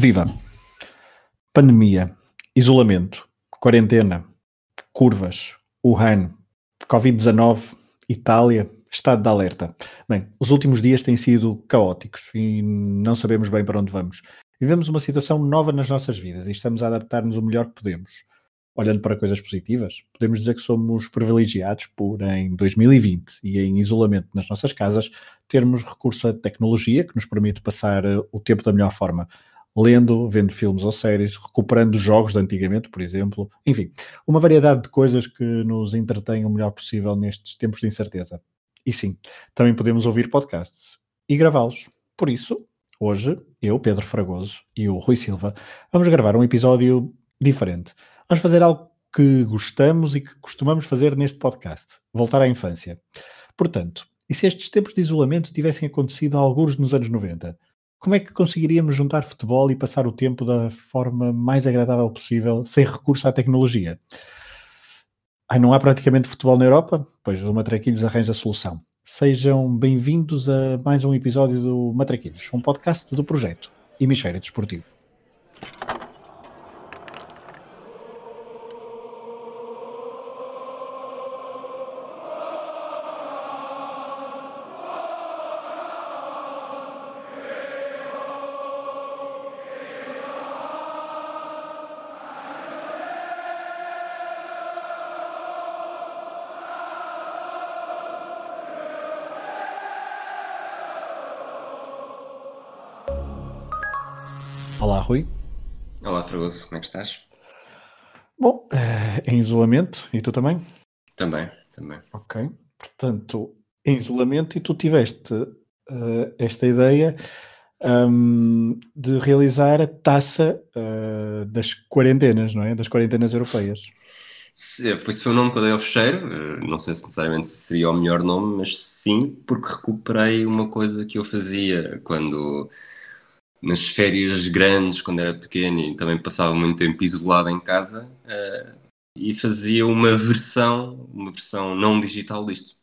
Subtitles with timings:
[0.00, 0.32] Viva!
[1.52, 2.14] Pandemia,
[2.54, 4.24] isolamento, quarentena,
[4.92, 6.30] curvas, Wuhan,
[6.88, 7.74] Covid-19,
[8.08, 9.74] Itália, estado de alerta.
[10.08, 14.22] Bem, os últimos dias têm sido caóticos e não sabemos bem para onde vamos.
[14.60, 18.12] Vivemos uma situação nova nas nossas vidas e estamos a adaptar-nos o melhor que podemos.
[18.76, 24.28] Olhando para coisas positivas, podemos dizer que somos privilegiados por, em 2020 e em isolamento
[24.32, 25.10] nas nossas casas,
[25.48, 29.26] termos recurso à tecnologia que nos permite passar eh, o tempo da melhor forma
[29.80, 33.48] lendo, vendo filmes ou séries, recuperando jogos de antigamente, por exemplo.
[33.64, 33.92] Enfim,
[34.26, 38.42] uma variedade de coisas que nos entretêm o melhor possível nestes tempos de incerteza.
[38.84, 39.16] E sim,
[39.54, 41.88] também podemos ouvir podcasts e gravá-los.
[42.16, 42.66] Por isso,
[42.98, 45.54] hoje, eu, Pedro Fragoso e o Rui Silva,
[45.92, 47.94] vamos gravar um episódio diferente.
[48.28, 53.00] Vamos fazer algo que gostamos e que costumamos fazer neste podcast: voltar à infância.
[53.56, 57.58] Portanto, e se estes tempos de isolamento tivessem acontecido a alguns nos anos 90?
[57.98, 62.64] Como é que conseguiríamos juntar futebol e passar o tempo da forma mais agradável possível,
[62.64, 63.98] sem recurso à tecnologia?
[65.50, 67.06] Ai, não há praticamente futebol na Europa?
[67.24, 68.80] Pois o Matraquilhos arranja a solução.
[69.04, 74.97] Sejam bem-vindos a mais um episódio do Matraquilhos, um podcast do projeto Hemisfério Desportivo.
[106.64, 107.20] Como é que estás?
[108.38, 110.64] Bom, eh, em isolamento, e tu também?
[111.16, 111.98] Também, também.
[112.12, 117.16] Ok, portanto, em isolamento, e tu tiveste uh, esta ideia
[117.82, 122.74] um, de realizar a taça uh, das quarentenas, não é?
[122.74, 123.80] Das quarentenas europeias.
[124.54, 127.94] Se, foi o nome que eu dei ao fecheiro, não sei se necessariamente seria o
[127.94, 132.68] melhor nome, mas sim, porque recuperei uma coisa que eu fazia quando
[133.62, 138.78] nas férias grandes, quando era pequeno e também passava muito tempo isolado em casa, uh,
[139.16, 142.76] e fazia uma versão, uma versão não digital disto.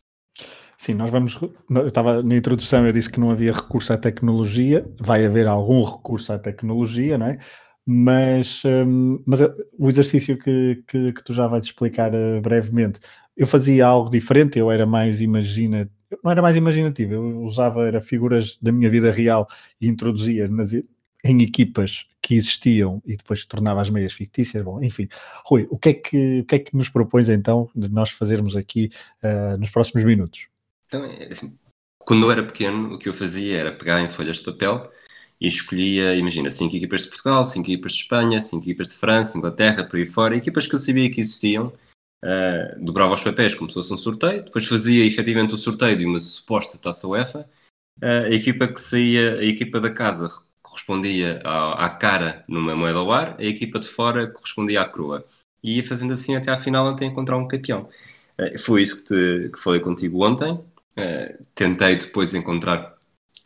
[0.77, 1.39] Sim, nós vamos.
[1.69, 5.83] Eu estava na introdução, eu disse que não havia recurso à tecnologia, vai haver algum
[5.83, 7.39] recurso à tecnologia, não é?
[7.85, 9.39] Mas, um, mas
[9.77, 12.99] o exercício que, que, que, tu já vais explicar uh, brevemente,
[13.35, 15.89] eu fazia algo diferente, eu era mais imagina,
[16.23, 19.47] não era mais imaginativo, eu usava era figuras da minha vida real
[19.81, 20.73] e introduzia nas,
[21.23, 24.63] em equipas que existiam e depois tornava as meias fictícias.
[24.63, 25.07] Bom, enfim,
[25.45, 28.55] Rui, o que é que, o que, é que nos propões então de nós fazermos
[28.55, 28.89] aqui
[29.23, 30.47] uh, nos próximos minutos?
[30.87, 31.57] Então, é assim,
[31.99, 34.89] quando eu era pequeno, o que eu fazia era pegar em folhas de papel
[35.41, 39.37] e escolhia, imagina, cinco equipas de Portugal, cinco equipas de Espanha, cinco equipas de França,
[39.37, 41.73] Inglaterra, por aí fora, equipas que eu sabia que existiam
[42.23, 46.05] uh, dobrava os papéis como se fosse um sorteio, depois fazia efetivamente o sorteio de
[46.05, 47.49] uma suposta taça UEFA.
[48.01, 50.29] Uh, a equipa que saía, a equipa da casa
[50.61, 55.25] correspondia à, à, cara numa moeda ao ar, a equipa de fora correspondia à crua.
[55.63, 57.89] E ia fazendo assim até à final até encontrar um campeão.
[58.39, 60.59] Uh, foi isso que, te, que falei contigo ontem.
[61.53, 62.95] tentei depois encontrar.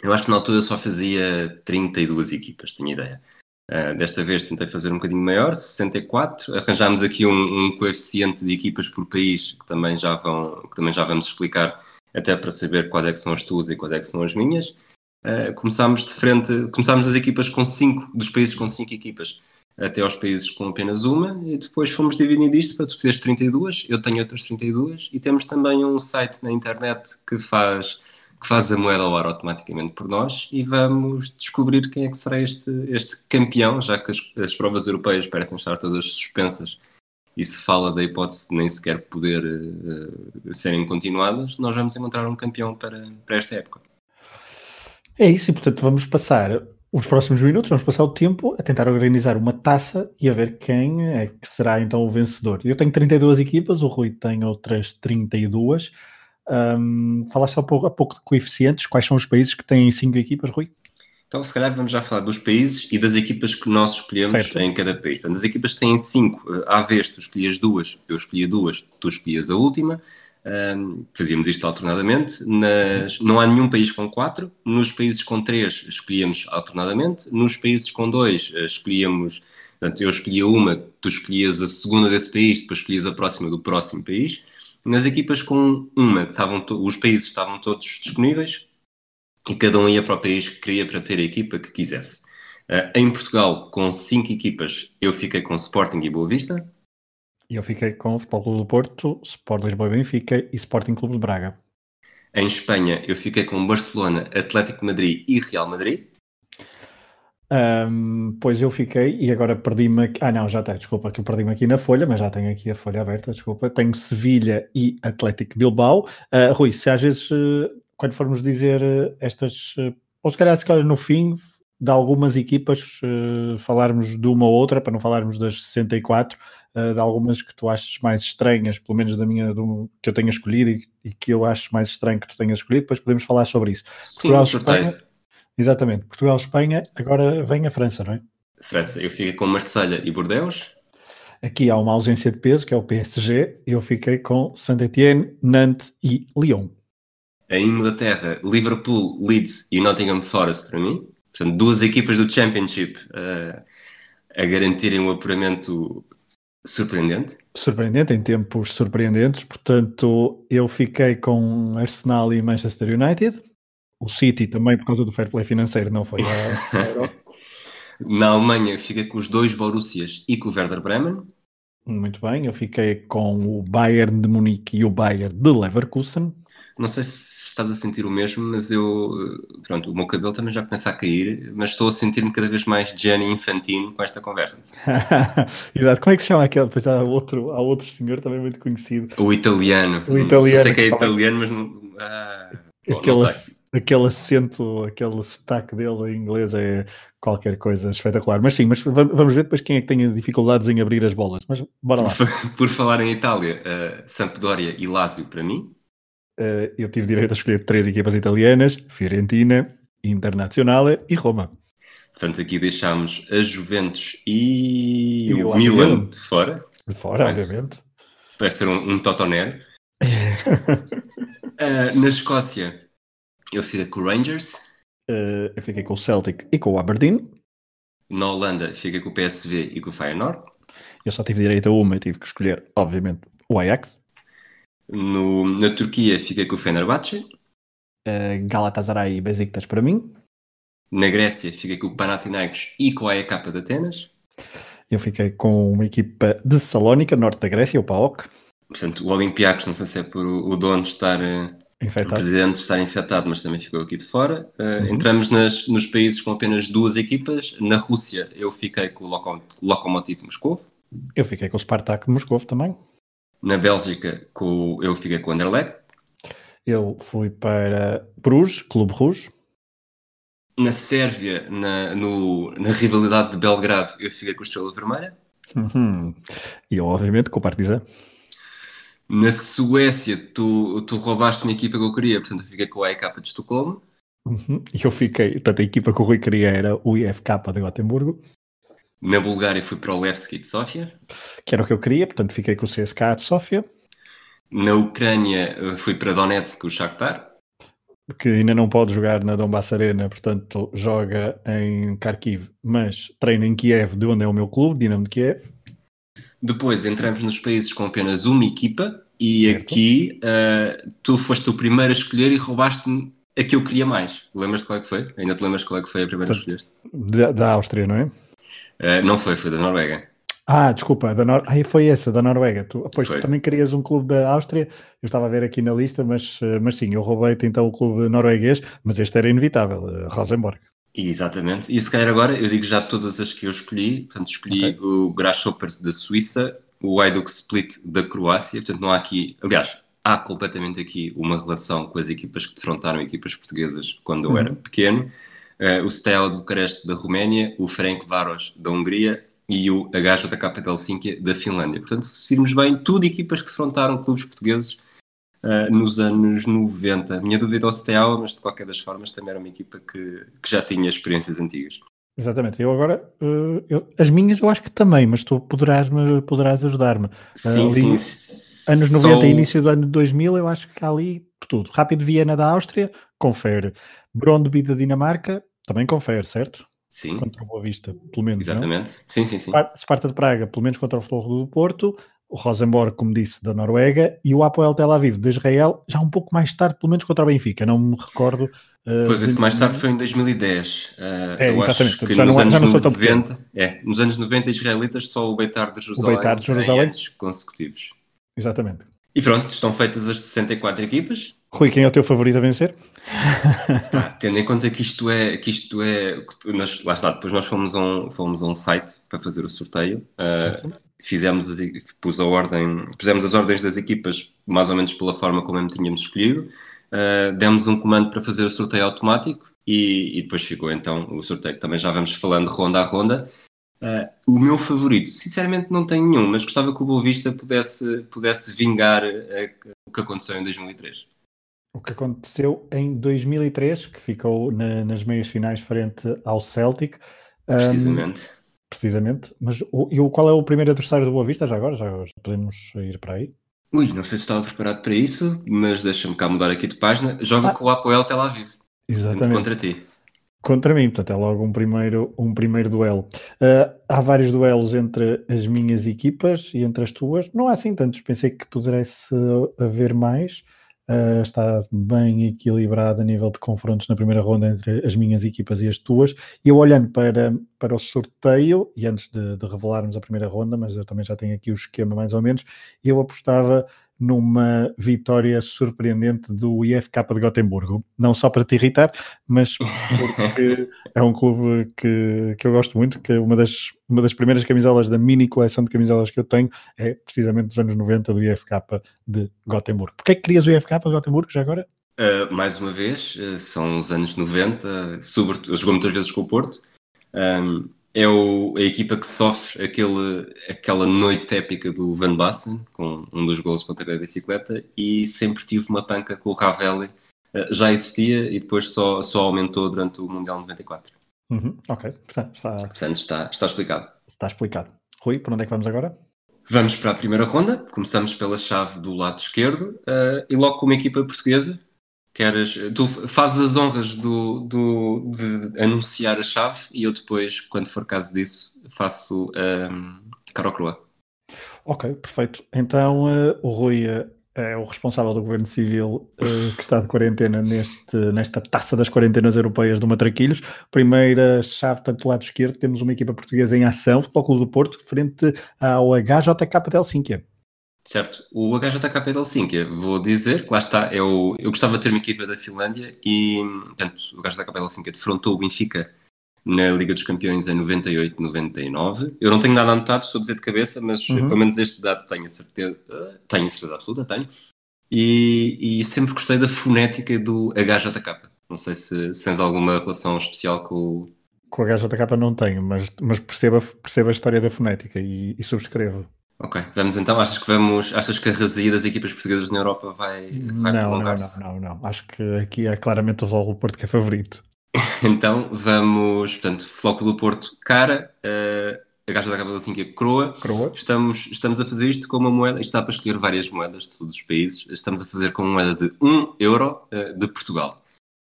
[0.02, 3.22] Eu acho que na altura só fazia 32 equipas, tinha ideia.
[3.70, 6.58] Uh, desta vez tentei fazer um bocadinho maior, 64.
[6.58, 10.92] Arranjámos aqui um, um, coeficiente de equipas por país que também já, vão, que também
[10.92, 11.80] já vamos explicar,
[12.12, 14.34] até para saber quais é que são as tuas e quais é que são as
[14.34, 14.70] minhas.
[15.24, 19.40] Uh, começámos de frente, começámos das equipas com cinco, dos países com cinco equipas,
[19.78, 23.86] até aos países com apenas uma, e depois fomos dividindo isto para tu teres 32,
[23.88, 28.00] eu tenho outras 32, e temos também um site na internet que faz
[28.40, 32.18] que faz a moeda ao ar automaticamente por nós e vamos descobrir quem é que
[32.18, 36.78] será este, este campeão, já que as, as provas europeias parecem estar todas suspensas
[37.36, 42.28] e se fala da hipótese de nem sequer poder uh, serem continuadas, nós vamos encontrar
[42.28, 43.82] um campeão para, para esta época.
[45.18, 46.62] É isso, e portanto vamos passar
[46.92, 50.58] os próximos minutos, vamos passar o tempo a tentar organizar uma taça e a ver
[50.58, 52.62] quem é que será então o vencedor.
[52.64, 55.92] Eu tenho 32 equipas, o Rui tem outras 32.
[56.50, 60.18] Um, falaste há pouco, há pouco de coeficientes, quais são os países que têm cinco
[60.18, 60.70] equipas, Rui?
[61.28, 64.60] Então, se calhar vamos já falar dos países e das equipas que nós escolhemos certo.
[64.60, 65.20] em cada país.
[65.20, 69.10] Portanto, as equipas têm cinco, eh, à vez tu escolhias duas, eu escolhia duas, tu
[69.10, 70.02] escolhias a última,
[70.76, 72.44] um, fazíamos isto alternadamente.
[72.48, 77.92] Nas, não há nenhum país com quatro, nos países com três escolhíamos alternadamente, nos países
[77.92, 79.44] com dois eh, escolhíamos,
[79.80, 83.60] portanto, eu escolhia uma, tu escolhias a segunda desse país, depois escolhias a próxima do
[83.60, 84.44] próximo país.
[84.86, 88.68] Nas equipas com uma, estavam os países estavam todos disponíveis
[89.50, 92.22] e cada um ia para o país que queria para ter a equipa que quisesse.
[92.70, 96.72] Uh, em Portugal, com cinco equipas, eu fiquei com Sporting e Boa Vista.
[97.50, 100.94] E eu fiquei com o Futebol Clube do Porto, Sport Lisboa e Benfica e Sporting
[100.94, 101.58] Clube de Braga.
[102.34, 106.09] Em Espanha, eu fiquei com Barcelona, Atlético Madrid e Real Madrid.
[107.52, 110.20] Um, pois eu fiquei e agora perdi-me aqui.
[110.22, 112.70] Ah, não, já tenho, desculpa, que eu perdi-me aqui na folha, mas já tenho aqui
[112.70, 113.70] a folha aberta, desculpa.
[113.70, 116.08] Tenho Sevilha e Atlético Bilbao.
[116.34, 119.76] Uh, Rui, se às vezes, uh, quando formos dizer uh, estas,
[120.22, 121.36] ou se calhar, se calhar no fim,
[121.82, 123.00] de algumas equipas,
[123.58, 126.38] falarmos de uma ou outra, para não falarmos das 64,
[126.76, 130.14] uh, de algumas que tu achas mais estranhas, pelo menos da minha, do, que eu
[130.14, 133.24] tenha escolhido e, e, que eu acho mais estranho que tu tenhas escolhido, depois podemos
[133.24, 133.86] falar sobre isso.
[134.12, 134.98] Sim, Portugal, Espanha,
[135.60, 138.22] exatamente, Portugal, Espanha, agora vem a França, não é?
[138.62, 140.72] França, eu fiquei com Marselha e Bordeaux.
[141.42, 145.94] Aqui há uma ausência de peso, que é o PSG, eu fiquei com Saint-Étienne, Nantes
[146.04, 146.68] e Lyon.
[147.50, 151.08] Em Inglaterra, Liverpool, Leeds e Nottingham Forest para mim.
[151.32, 153.64] Portanto, duas equipas do Championship uh,
[154.36, 156.04] a garantirem o apuramento
[156.66, 157.38] Surpreendente.
[157.56, 159.44] Surpreendente, em tempos surpreendentes.
[159.44, 163.42] Portanto, eu fiquei com Arsenal e Manchester United.
[164.00, 166.22] O City também, por causa do fair play financeiro, não foi
[168.00, 171.18] Na Alemanha, fiquei com os dois Borussias e com o Werder Bremen.
[171.86, 176.34] Muito bem, eu fiquei com o Bayern de Munique e o Bayern de Leverkusen.
[176.78, 180.32] Não sei se estás a sentir o mesmo, mas eu, eh, pronto, o meu cabelo
[180.32, 184.02] também já começa a cair, mas estou a sentir-me cada vez mais Jenny Infantino com
[184.02, 184.64] esta conversa.
[185.76, 186.00] Exato.
[186.00, 186.68] Como é que se chama aquele?
[186.68, 189.14] Depois há outro, há outro senhor também muito conhecido.
[189.22, 190.06] O italiano.
[190.08, 190.64] O italiano.
[190.64, 191.82] Sei que é italiano, mas não.
[192.00, 192.50] Ah,
[192.90, 196.86] aquele, não aquele acento, aquele sotaque dele em inglês é
[197.20, 198.42] qualquer coisa espetacular.
[198.42, 201.44] Mas sim, mas vamos ver depois quem é que tem dificuldades em abrir as bolas.
[201.48, 202.10] Mas bora lá.
[202.58, 205.74] Por falar em Itália, uh, Sampdoria e Lazio para mim.
[206.40, 211.52] Uh, eu tive direito a escolher três equipas italianas: Fiorentina, Internazionale e Roma.
[212.12, 216.58] Portanto, aqui deixámos a Juventus e, e o Milan de fora.
[216.88, 217.80] De fora, Mas, obviamente.
[218.38, 219.66] Parece ser um, um totoner.
[220.04, 222.89] uh, na Escócia,
[223.52, 224.56] eu fiquei com o Rangers.
[225.10, 227.30] Uh, eu fiquei com o Celtic e com o Aberdeen.
[228.10, 230.44] Na Holanda, fiquei com o PSV e com o Feyenoord.
[231.06, 234.00] Eu só tive direito a uma e tive que escolher, obviamente, o Ajax.
[234.88, 237.28] No, na Turquia fiquei com o Fenerbahçe.
[238.08, 240.12] Uh, Galatasaray e Besiktas para mim.
[240.92, 244.12] Na Grécia fiquei com o Panathinaikos e com a AEK de Atenas.
[244.90, 248.28] Eu fiquei com uma equipa de Salónica, norte da Grécia, o PAOK.
[248.68, 251.20] Portanto, o Olympiacos, não sei se é por o dono estar...
[251.82, 252.16] Infectado.
[252.16, 254.52] O presidente estar infectado, mas também ficou aqui de fora.
[254.60, 254.96] Uh, uhum.
[254.96, 257.56] Entramos nas, nos países com apenas duas equipas.
[257.62, 260.62] Na Rússia, eu fiquei com o Lokom Lokomotiv Moscou.
[261.16, 262.76] Eu fiquei com o Spartak de Moscou também.
[263.42, 265.78] Na Bélgica, com, eu fiquei com o Anderlecht.
[266.66, 269.32] Eu fui para Bruges, Clube Rouge.
[270.58, 275.18] Na Sérvia, na, no, na rivalidade de Belgrado, eu fiquei com a Estrela Vermelha.
[275.56, 276.14] Uhum.
[276.70, 277.82] E eu, obviamente, com o Partizan.
[279.10, 282.92] Na Suécia, tu, tu roubaste uma equipa que eu queria, portanto, eu fiquei com a
[282.92, 283.82] EK de Estocolmo.
[284.24, 284.64] Uhum.
[284.72, 288.22] E eu fiquei, portanto, a equipa que o Rui queria era o IFK de Gotemburgo.
[289.02, 290.94] Na Bulgária fui para o Levski de Sofia.
[291.44, 293.66] Que era o que eu queria, portanto fiquei com o CSKA de Sofia.
[294.52, 297.30] Na Ucrânia eh, fui para Donetsk, o Shakhtar.
[298.18, 303.56] Que ainda não pode jogar na Donbass Arena, portanto joga em Kharkiv, mas treina em
[303.56, 305.54] Kiev, de onde é o meu clube, Dinamo de Kiev.
[306.42, 309.62] Depois entramos nos países com apenas uma equipa e certo.
[309.62, 314.24] aqui uh, tu foste o primeiro a escolher e roubaste-me a que eu queria mais.
[314.34, 315.14] Lembras-te qual é que foi?
[315.18, 316.70] Ainda te lembras qual é que foi a primeira que escolheste?
[316.94, 318.04] Da, da Áustria, não é?
[318.04, 320.08] Uh, não foi, foi da Noruega.
[320.52, 321.44] Ah, desculpa, da Nor...
[321.46, 322.64] ah, foi essa, da Noruega.
[322.64, 324.68] Tu, pois tu também querias um clube da Áustria,
[325.00, 327.72] eu estava a ver aqui na lista, mas, eh, mas sim, eu roubei-te então o
[327.72, 330.58] clube norueguês, mas este era inevitável, Rosenborg.
[330.94, 334.70] Exatamente, e se calhar agora eu digo já todas as que eu escolhi, portanto escolhi
[334.70, 334.80] okay.
[334.80, 340.18] o Grasshoppers da Suíça, o Hajduk Split da Croácia, portanto não há aqui, aliás, há
[340.18, 344.38] completamente aqui uma relação com as equipas que defrontaram equipas portuguesas quando eu uhum.
[344.38, 345.10] era pequeno,
[345.60, 350.68] uh, o Steaua de Bucareste da Roménia, o Ferenc Varos da Hungria e o HJK
[350.68, 351.80] Helsinki da Finlândia.
[351.80, 354.78] Portanto, se virmos bem, tudo equipas que defrontaram clubes portugueses
[355.44, 357.18] uh, nos anos 90.
[357.18, 360.26] A minha dúvida ao Steaua, mas de qualquer das formas também era uma equipa que,
[360.42, 361.80] que já tinha experiências antigas.
[362.18, 366.22] Exatamente, eu agora, uh, eu, as minhas eu acho que também, mas tu poderás, -me,
[366.22, 367.10] poderás ajudar-me.
[367.34, 368.72] Sim, uh, sim.
[368.72, 371.70] Anos 90 e início do ano 2000, eu acho que há ali tudo.
[371.72, 373.72] Rápido Viena da Áustria, confere.
[374.14, 376.66] Brondby da Dinamarca, também confere, certo?
[376.90, 377.18] Sim.
[377.20, 378.48] Contra o Boa Vista, pelo menos.
[378.48, 378.98] Exatamente.
[378.98, 379.04] Não?
[379.08, 379.52] Sim, sim, sim.
[379.78, 381.96] Sparta de Praga, pelo menos contra o Florro do Porto.
[382.30, 386.10] O Rosenborg, como disse, da Noruega, e o Apoel Tel Aviv de Israel, já um
[386.10, 388.44] pouco mais tarde, pelo menos contra o Benfica, não me recordo.
[388.86, 390.96] Uh, pois, esse mais tarde foi em 2010.
[390.98, 391.02] Uh,
[391.40, 391.96] é, eu exatamente.
[391.96, 395.30] Acho que já nos não, anos já não 90, é, nos anos 90 israelitas, só
[395.30, 396.92] o Beitar de Jerusalém, o Beitar de Jerusalém.
[397.18, 397.94] consecutivos.
[398.38, 398.86] Exatamente.
[399.16, 401.36] E pronto, estão feitas as 64 equipas.
[401.52, 402.76] Rui, quem é o teu favorito a vencer?
[403.92, 407.48] Ah, tendo em conta que isto é, que isto é, nós, lá está, depois nós
[407.48, 410.72] fomos a um, fomos a um site para fazer o sorteio, uh,
[411.02, 411.60] fizemos as,
[412.02, 416.02] pus a ordem, pusemos as ordens das equipas mais ou menos pela forma como tínhamos
[416.02, 416.50] escolhido,
[416.92, 421.22] uh, demos um comando para fazer o sorteio automático e, e, depois chegou então o
[421.22, 423.28] sorteio, também já vamos falando ronda a ronda.
[423.82, 428.04] Uh, o meu favorito, sinceramente não tenho nenhum, mas gostava que o Boa Vista pudesse,
[428.12, 429.04] pudesse vingar
[429.88, 431.08] o que aconteceu em 2003
[431.74, 436.98] o que aconteceu em 2003, que ficou na, nas meias finais frente ao Celtic.
[437.46, 438.26] Precisamente.
[438.26, 438.39] Um,
[438.70, 439.34] precisamente.
[439.40, 441.76] Mas o, e o, qual é o primeiro adversário do Boa Vista já agora?
[441.76, 443.34] Já, já podemos ir para aí?
[443.74, 447.18] Ui, não sei se estava preparado para isso, mas deixa-me cá mudar aqui de página.
[447.22, 447.54] Joga ah.
[447.54, 448.50] com o Apoel Tel Aviv.
[448.88, 449.36] Exatamente.
[449.36, 449.86] Contra ti.
[450.42, 453.08] Contra mim, portanto é logo um primeiro, um primeiro duelo.
[453.42, 457.32] Uh, há vários duelos entre as minhas equipas e entre as tuas.
[457.34, 459.14] Não há assim tantos, pensei que pudesse
[459.60, 460.44] haver mais.
[460.90, 465.62] Uh, está bem equilibrado a nível de confrontos na primeira ronda entre as minhas equipas
[465.62, 466.16] e as tuas.
[466.44, 470.76] Eu olhando para, para o sorteio, e antes de, de, revelarmos a primeira ronda, mas
[470.76, 472.44] eu também já tenho aqui o esquema mais ou menos,
[472.84, 473.68] eu apostava
[474.00, 477.84] numa vitória surpreendente do IFK de Gotemburgo.
[477.98, 478.92] Não só para te irritar,
[479.28, 484.14] mas porque é um clube que, que eu gosto muito, que uma das, uma das
[484.14, 488.14] primeiras camisolas da mini coleção de camisolas que eu tenho é precisamente dos anos 90
[488.14, 488.56] do IFK
[489.06, 489.96] de Gotemburgo.
[489.98, 491.68] Porquê é que querias o IFK de Gotemburgo já agora?
[492.00, 496.28] Uh, mais uma vez, uh, são os anos 90, sobretudo, jogou muitas vezes com o
[496.28, 496.62] Porto.
[497.14, 503.06] Um, é o, a equipa que sofre aquele, aquela noite épica do Van Basten, com
[503.12, 506.90] um dos golos de pontapé de bicicleta, e sempre tive uma panca com o Ravelli.
[507.34, 510.94] Eh, já existia e depois só, só aumentou durante o Mundial 94.
[511.30, 512.56] Uhum, ok, está, está...
[512.56, 513.90] Portanto, está, está explicado.
[514.08, 514.74] Está explicado.
[515.02, 515.98] Rui, por onde é que vamos agora?
[516.50, 517.58] Vamos para a primeira ronda.
[517.72, 521.60] Começamos pela chave do lado esquerdo uh, e logo com uma equipa portuguesa
[522.14, 527.70] Queres, tu fazes as honras do, do, de anunciar a chave e eu depois, quando
[527.70, 530.90] for caso disso, faço um, cara ou croa.
[531.64, 532.44] Ok, perfeito.
[532.54, 536.88] Então uh, o Rui uh, é o responsável do Governo Civil uh, que está de
[536.88, 540.42] quarentena neste, nesta taça das quarentenas europeias do Matraquilhos.
[540.72, 544.48] Primeira chave, tanto do lado esquerdo, temos uma equipa portuguesa em ação, Futebol Clube do
[544.48, 547.24] Porto, frente ao HJK de Helsinki.
[547.90, 548.24] Certo.
[548.32, 551.98] O HJKP de Helsinki, vou dizer que lá está, eu, eu gostava de ter uma
[551.98, 555.92] equipa da Finlândia e, portanto, o HJKP de Helsinki defrontou o Benfica
[556.46, 559.18] na Liga dos Campeões em 98, 99.
[559.20, 561.30] Eu não tenho nada anotado, estou a dizer de cabeça, mas uhum.
[561.30, 562.78] pelo menos este dado tenho a certeza,
[563.28, 564.30] tenho a certeza absoluta, tenho.
[564.92, 568.30] E, e, sempre gostei da fonética do HJK.
[568.48, 571.14] Não sei se, se tens alguma relação especial com o...
[571.50, 575.44] Com o HJK não tenho, mas, mas percebo, percebo a história da fonética e, e
[575.44, 576.06] subscrevo.
[576.42, 577.20] Ok, vamos então.
[577.20, 580.80] Achas que vamos, achas que a razia das equipas portuguesas na Europa vai, vai não,
[580.80, 581.40] prolongar-se?
[581.40, 584.44] Não, não, não, Acho que aqui é claramente o Futebol do Porto que é favorito.
[585.04, 590.34] então vamos, portanto, Floco do Porto, cara, uh, a gaja da Capa da Cinca, croa.
[590.40, 590.72] croa.
[590.74, 593.98] Estamos, estamos a fazer isto com uma moeda, isto está para escolher várias moedas de
[593.98, 594.66] todos os países.
[594.70, 597.76] Estamos a fazer com uma moeda de 1 euro uh, de Portugal.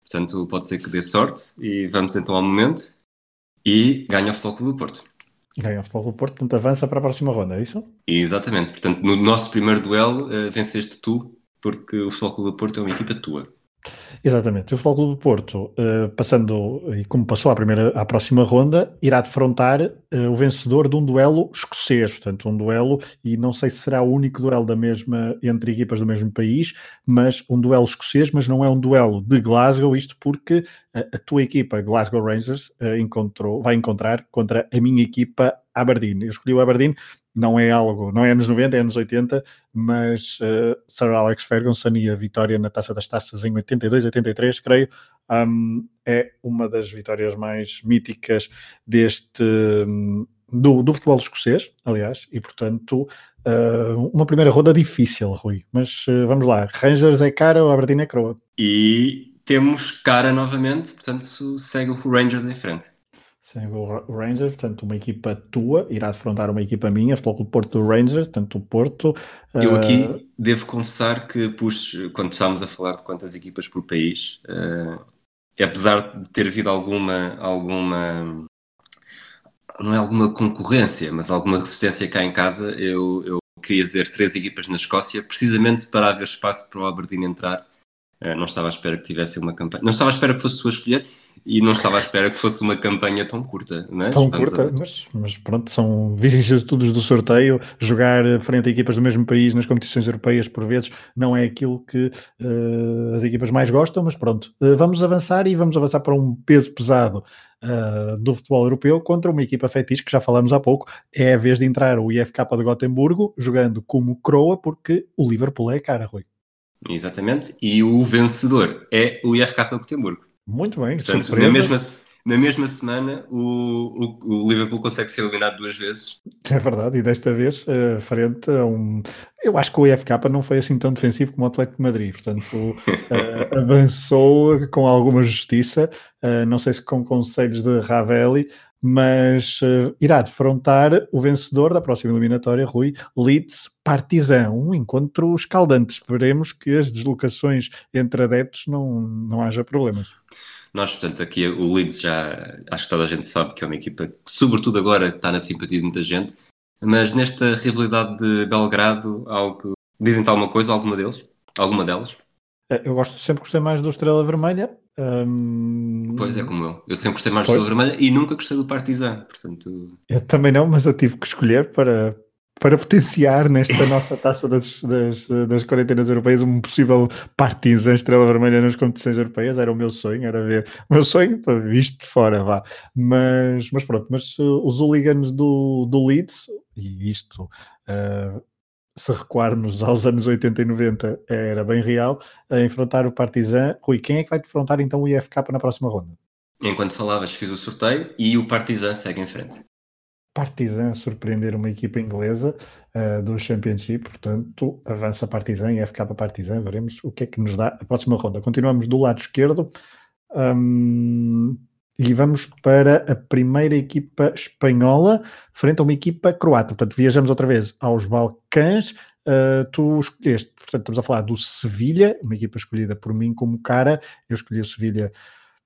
[0.10, 2.94] Portanto, pode ser que dê sorte e vamos então ao momento.
[3.66, 5.04] E ganha o Floco do Porto.
[5.58, 7.84] Ganha o Futebol do Porto, portanto avança para a próxima ronda, é isso?
[8.08, 12.84] Exatamente, portanto no nosso primeiro duelo uh, venceste tu, porque o Futebol do Porto é
[12.84, 13.54] uma equipa tua.
[14.24, 14.74] Exatamente.
[14.74, 18.98] O Futebol Clube do Porto, uh, passando, e como passou à, primeira, à próxima ronda,
[19.02, 23.70] irá defrontar uh, o vencedor de um duelo escocês, portanto, um duelo, e não sei
[23.70, 26.74] se será o único duelo da mesma, entre equipas do mesmo país,
[27.06, 30.64] mas um duelo escocês, mas não é um duelo de Glasgow, isto porque
[30.94, 36.24] a, a tua equipa, Glasgow Rangers, encontrou, vai encontrar contra a minha equipa Aberdeen.
[36.24, 36.96] Eu escolhi o Aberdeen
[37.36, 41.90] não é algo, não é anos 90, é anos 80, mas uh, Sir Alex Ferguson
[41.96, 44.90] e a vitória na Taça das Taças em 82, 83, creio,
[45.30, 48.50] um, é uma das vitórias mais míticas
[48.88, 53.08] deste um, do, do, futebol escocês, aliás, e portanto
[53.46, 55.66] uh, uma primeira roda difícil, Rui.
[55.74, 58.38] Mas uh, vamos lá, Rangers é cara ou Aberdeen é croa?
[58.58, 62.95] E temos cara novamente, portanto segue o Rangers em frente.
[63.46, 67.80] Sem o Rangers, portanto, uma equipa tua irá defrontar uma equipa minha, Futebol do Porto
[67.80, 69.16] do Rangers, portanto, o Porto.
[69.54, 70.28] Eu aqui uh...
[70.36, 75.00] devo confessar que pus, quando estávamos a falar de quantas equipas por país, uh,
[75.62, 78.48] apesar de ter havido alguma, alguma,
[79.80, 84.34] não é alguma concorrência, mas alguma resistência cá em casa, eu, eu queria ter três
[84.34, 87.64] equipas na Escócia, precisamente para haver espaço para o Aberdeen entrar.
[88.26, 89.84] Uh, não estava à espera que tivesse uma campanha.
[89.84, 91.06] Não estava à espera que fosse tu a escolher
[91.46, 93.88] e não estava à espera que fosse uma campanha tão curta.
[93.92, 97.60] Mas tão curta, mas, mas, pronto, são vicissitudes do sorteio.
[97.78, 101.86] Jogar frente a equipas do mesmo país nas competições europeias, por vezes, não é aquilo
[101.86, 104.52] que uh, as equipas mais gostam, mas pronto.
[104.60, 107.24] Uh, vamos avançar e vamos avançar para um peso pesado
[107.64, 110.88] uh, do futebol europeu contra uma equipa fetiche que já falamos há pouco.
[111.14, 115.70] É a vez de entrar o IFK de Gotemburgo jogando como Croa, porque o Liverpool
[115.70, 116.26] é cara, Rui.
[116.90, 120.26] Exatamente, e o vencedor é o IFK de Gotemburgo.
[120.48, 121.76] Muito bem, Portanto, na mesma,
[122.26, 126.22] na mesma semana o, o, o, Liverpool consegue ser eliminado duas vezes.
[126.50, 129.02] É verdade, e desta vez uh, frente a um.
[129.44, 132.12] Eu acho que o IFK não foi assim tão defensivo como o Atlético de Madrid,
[132.12, 135.90] portanto uh, avançou com alguma justiça,
[136.24, 138.48] uh, não sei se com conselhos de Ravelli,
[138.82, 145.94] mas uh, irá defrontar o vencedor da próxima eliminatória, Rui, Leeds Partizan, um encontro escaldante.
[145.94, 150.10] Esperemos que as deslocações entre adeptos não, não haja problemas.
[150.74, 153.76] Nós, portanto, aqui o Leeds já acho que toda a gente sabe que é uma
[153.76, 156.36] equipa que, sobretudo agora, está na simpatia de muita gente,
[156.82, 161.24] mas nesta rivalidade de Belgrado, algo dizem-te alguma coisa, alguma deles?
[161.58, 162.18] Alguma delas?
[162.70, 166.16] Eh, eu gosto, sempre gostei mais do Estrela Vermelha, um...
[166.18, 166.84] Pois é, como eu.
[166.88, 167.60] Eu sempre gostei mais pois.
[167.60, 169.98] do Vermelha e nunca gostei do Partizan, portanto...
[170.08, 172.16] Eu também não, mas eu tive que escolher para,
[172.62, 178.62] para potenciar nesta nossa taça das, das, das quarentenas europeias um possível Partizan Estrela Vermelha
[178.62, 179.58] nas competições europeias.
[179.58, 180.66] Era o meu sonho, era ver...
[180.90, 182.64] O meu sonho, visto de fora, vá.
[182.96, 186.46] Mas, mas pronto, mas uh, os hooligans do, do Leeds,
[186.76, 187.50] e isto...
[187.88, 188.42] Uh,
[188.98, 193.78] se recuarmos aos anos 80 e 90, era bem real, a enfrentar o Partizan.
[193.82, 196.18] Rui, quem é que vai enfrentar então o IFK na próxima ronda?
[196.62, 199.64] Enquanto falavas, fiz o sorteio e o Partizan segue em frente.
[200.34, 202.56] Partizan surpreender uma equipa inglesa
[202.94, 207.56] uh, do Championship, portanto, avança Partizan e FK Partizan, veremos o que é que nos
[207.56, 208.42] dá a próxima ronda.
[208.42, 209.72] Continuamos do lado esquerdo
[210.34, 211.58] um,
[211.98, 215.24] e vamos para a primeira equipa espanhola
[215.54, 216.76] frente a uma equipa croata.
[216.76, 218.92] Portanto, viajamos outra vez aos Balcãs.
[219.28, 223.62] Uh, tu escolheste, portanto, estamos a falar do Sevilha, uma equipa escolhida por mim como
[223.62, 224.00] cara.
[224.30, 225.12] Eu escolhi o Sevilha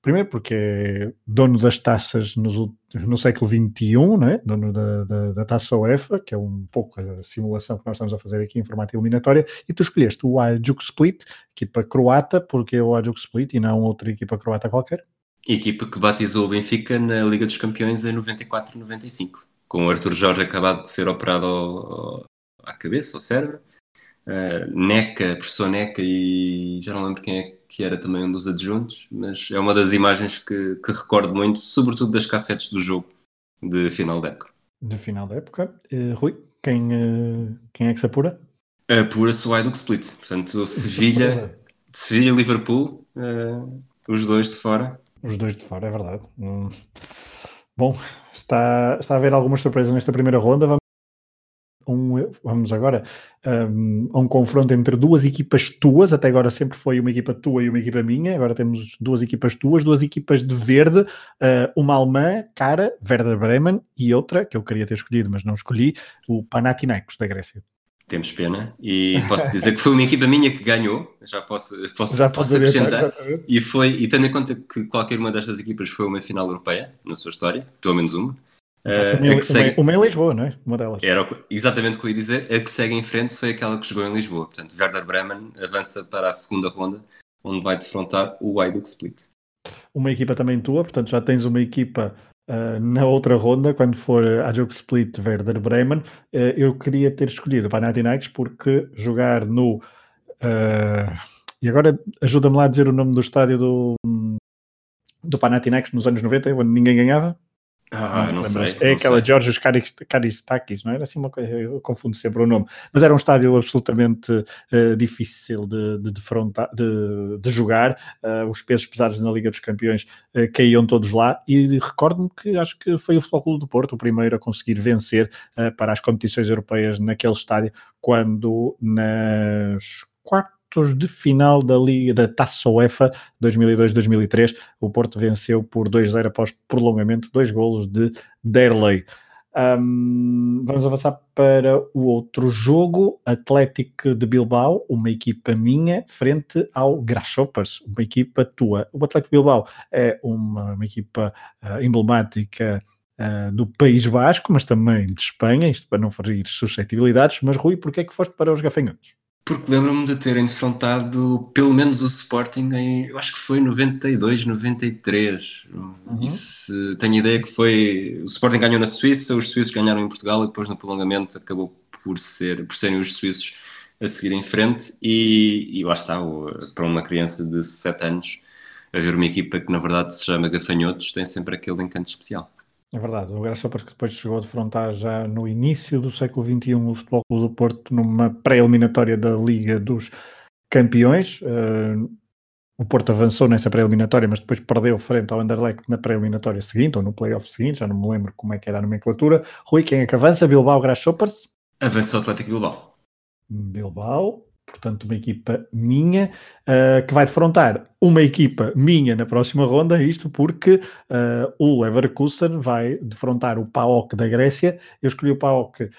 [0.02, 4.38] primeiro porque é dono das taças no, no século XXI, não é?
[4.46, 8.14] dono da, da, da, taça UEFA, que é um pouco a simulação que nós estamos
[8.14, 11.24] a fazer aqui em formato eliminatória, e tu escolheste o Ajax Split,
[11.56, 15.06] equipa croata, porque é o Ajax Split e não outra equipa croata qualquer?
[15.50, 20.44] Equipa que batizou o Benfica na Liga dos Campeões em 94-95, com o Arthur Jorge
[20.44, 22.26] acabado de ser operado ao, ao,
[22.64, 23.60] à cabeça, ao cérebro.
[24.28, 28.48] Uh, Neca, professor Neca e já não lembro quem é que era também um dos
[28.48, 33.08] adjuntos, mas é uma das imagens que, que recordo muito, sobretudo das cassetes do jogo
[33.60, 34.52] de final da época.
[34.80, 35.74] De final da época.
[35.92, 38.40] Uh, Rui, quem, uh, quem é que se apura?
[38.88, 40.14] Apura-se o Hajduk Split.
[40.18, 41.58] Portanto, Sevilha,
[41.92, 43.04] Sevilha-Liverpool,
[44.08, 46.24] os dois de fora os dois de fora, é verdade.
[46.38, 46.70] Hum.
[47.76, 47.96] Bom,
[48.34, 50.68] está, está a haver algumas surpresas nesta primeira ronda.
[50.68, 50.80] Vamos,
[51.88, 53.04] um, vamos agora
[53.46, 56.12] um, a um confronto entre duas equipas tuas.
[56.12, 58.36] Até agora sempre foi uma equipa tua e uma equipa minha.
[58.36, 61.02] Agora temos duas equipas tuas, duas equipas de verde.
[61.02, 65.54] Uh, uma alemã, cara, Werder Bremen, e outra, que eu queria ter escolhido, mas não
[65.54, 65.96] escolhi,
[66.28, 67.64] o Panathinaikos da Grécia
[68.10, 72.18] temos pena e posso dizer que foi uma equipa minha que ganhou, já posso, posso,
[72.18, 73.14] já posso acrescentar,
[73.48, 76.94] e foi, e tendo em conta que qualquer uma destas equipas foi uma final europeia
[77.06, 78.36] na sua história, pelo menos uma.
[78.86, 79.80] Uh, uma, segue...
[79.80, 80.58] uma em Lisboa, não é?
[80.66, 81.04] Uma delas.
[81.04, 82.48] Era exatamente o que eu ia dizer.
[82.52, 84.46] A que segue em frente foi aquela que jogou em Lisboa.
[84.46, 87.04] Portanto, Werder Bremen avança para a segunda ronda,
[87.44, 89.24] onde vai defrontar o Hajduk Split.
[89.94, 92.16] Uma equipa também tua, portanto já tens uma equipa
[92.50, 97.28] Uh, na outra ronda, quando for a jogo split Werder Bremen, uh, eu queria ter
[97.28, 99.76] escolhido Panathinaikos porque jogar no.
[99.76, 101.16] Uh,
[101.62, 103.96] e agora ajuda-me lá a dizer o nome do estádio do,
[105.24, 107.38] do Panathinaikos nos anos 90, onde ninguém ganhava.
[107.92, 108.78] Ah, não, não sei.
[108.80, 112.68] É não aquela Georgios Karistakis, não era assim uma coisa, eu confundo sempre o nome,
[112.94, 117.98] mas era um estádio absolutamente uh, difícil de, de, de, de jogar.
[118.24, 122.56] Uh, os pesos pesados na Liga dos Campeões uh, caíam todos lá e recordo-me que
[122.58, 125.32] acho que foi o Futebol Clube do Porto o primeiro a conseguir vencer
[125.76, 132.28] para as competições europeias naquele estádio, quando nas quartas quartos de final da Liga da
[132.28, 133.12] Taça UEFA
[133.44, 134.56] 2002-2003.
[134.80, 138.12] O Porto venceu por 2-0 após prolongamento, dois golos de
[138.44, 139.06] Derley.
[139.56, 147.02] Um, vamos avançar para o outro jogo, Atlético de Bilbao, uma equipa minha, frente ao
[147.02, 148.88] Grasshoppers, uma equipa tua.
[148.94, 152.82] O Atlético de Bilbao é uma, uma equipa uh, emblemática
[153.20, 157.40] uh, do País Basco, mas também de Espanha, isto para não ferir suscetibilidades.
[157.42, 159.20] Mas Rui, porquê é que foste para os gafanhotos?
[159.50, 164.46] Porque lembro-me de terem defrontado pelo menos o Sporting em, eu acho que foi 92,
[164.46, 165.66] 93.
[165.74, 165.96] Uhum.
[166.22, 168.20] Isso, tenho ideia que foi.
[168.22, 171.76] O Sporting ganhou na Suíça, os suíços ganharam em Portugal e depois no prolongamento acabou
[172.04, 173.56] por, ser, por serem os suíços
[174.00, 174.94] a seguir em frente.
[175.02, 176.20] E, e lá está,
[176.76, 178.40] para uma criança de 7 anos,
[178.94, 182.54] a ver uma equipa que na verdade se chama Gafanhotos tem sempre aquele encanto especial.
[182.92, 186.74] É verdade, o Graça porque depois chegou a defrontar já no início do século XXI
[186.74, 190.10] o Futebol Clube do Porto numa pré-eliminatória da Liga dos
[190.72, 191.40] Campeões.
[191.42, 192.10] Uh,
[192.80, 197.04] o Porto avançou nessa pré-eliminatória, mas depois perdeu frente ao Anderlecht na pré-eliminatória seguinte, ou
[197.04, 199.44] no playoff seguinte, já não me lembro como é que era a nomenclatura.
[199.66, 200.48] Rui, quem é que avança?
[200.48, 201.48] Bilbao, Grasshoppers?
[201.80, 202.98] Avança o Atlético Bilbao.
[203.48, 210.02] Bilbao, portanto, uma equipa minha, uh, que vai defrontar uma equipa minha na próxima ronda,
[210.02, 210.76] isto porque
[211.10, 214.80] uh, o Leverkusen vai defrontar o PAOK da Grécia.
[215.02, 215.90] Eu escolhi o PAOK, uh,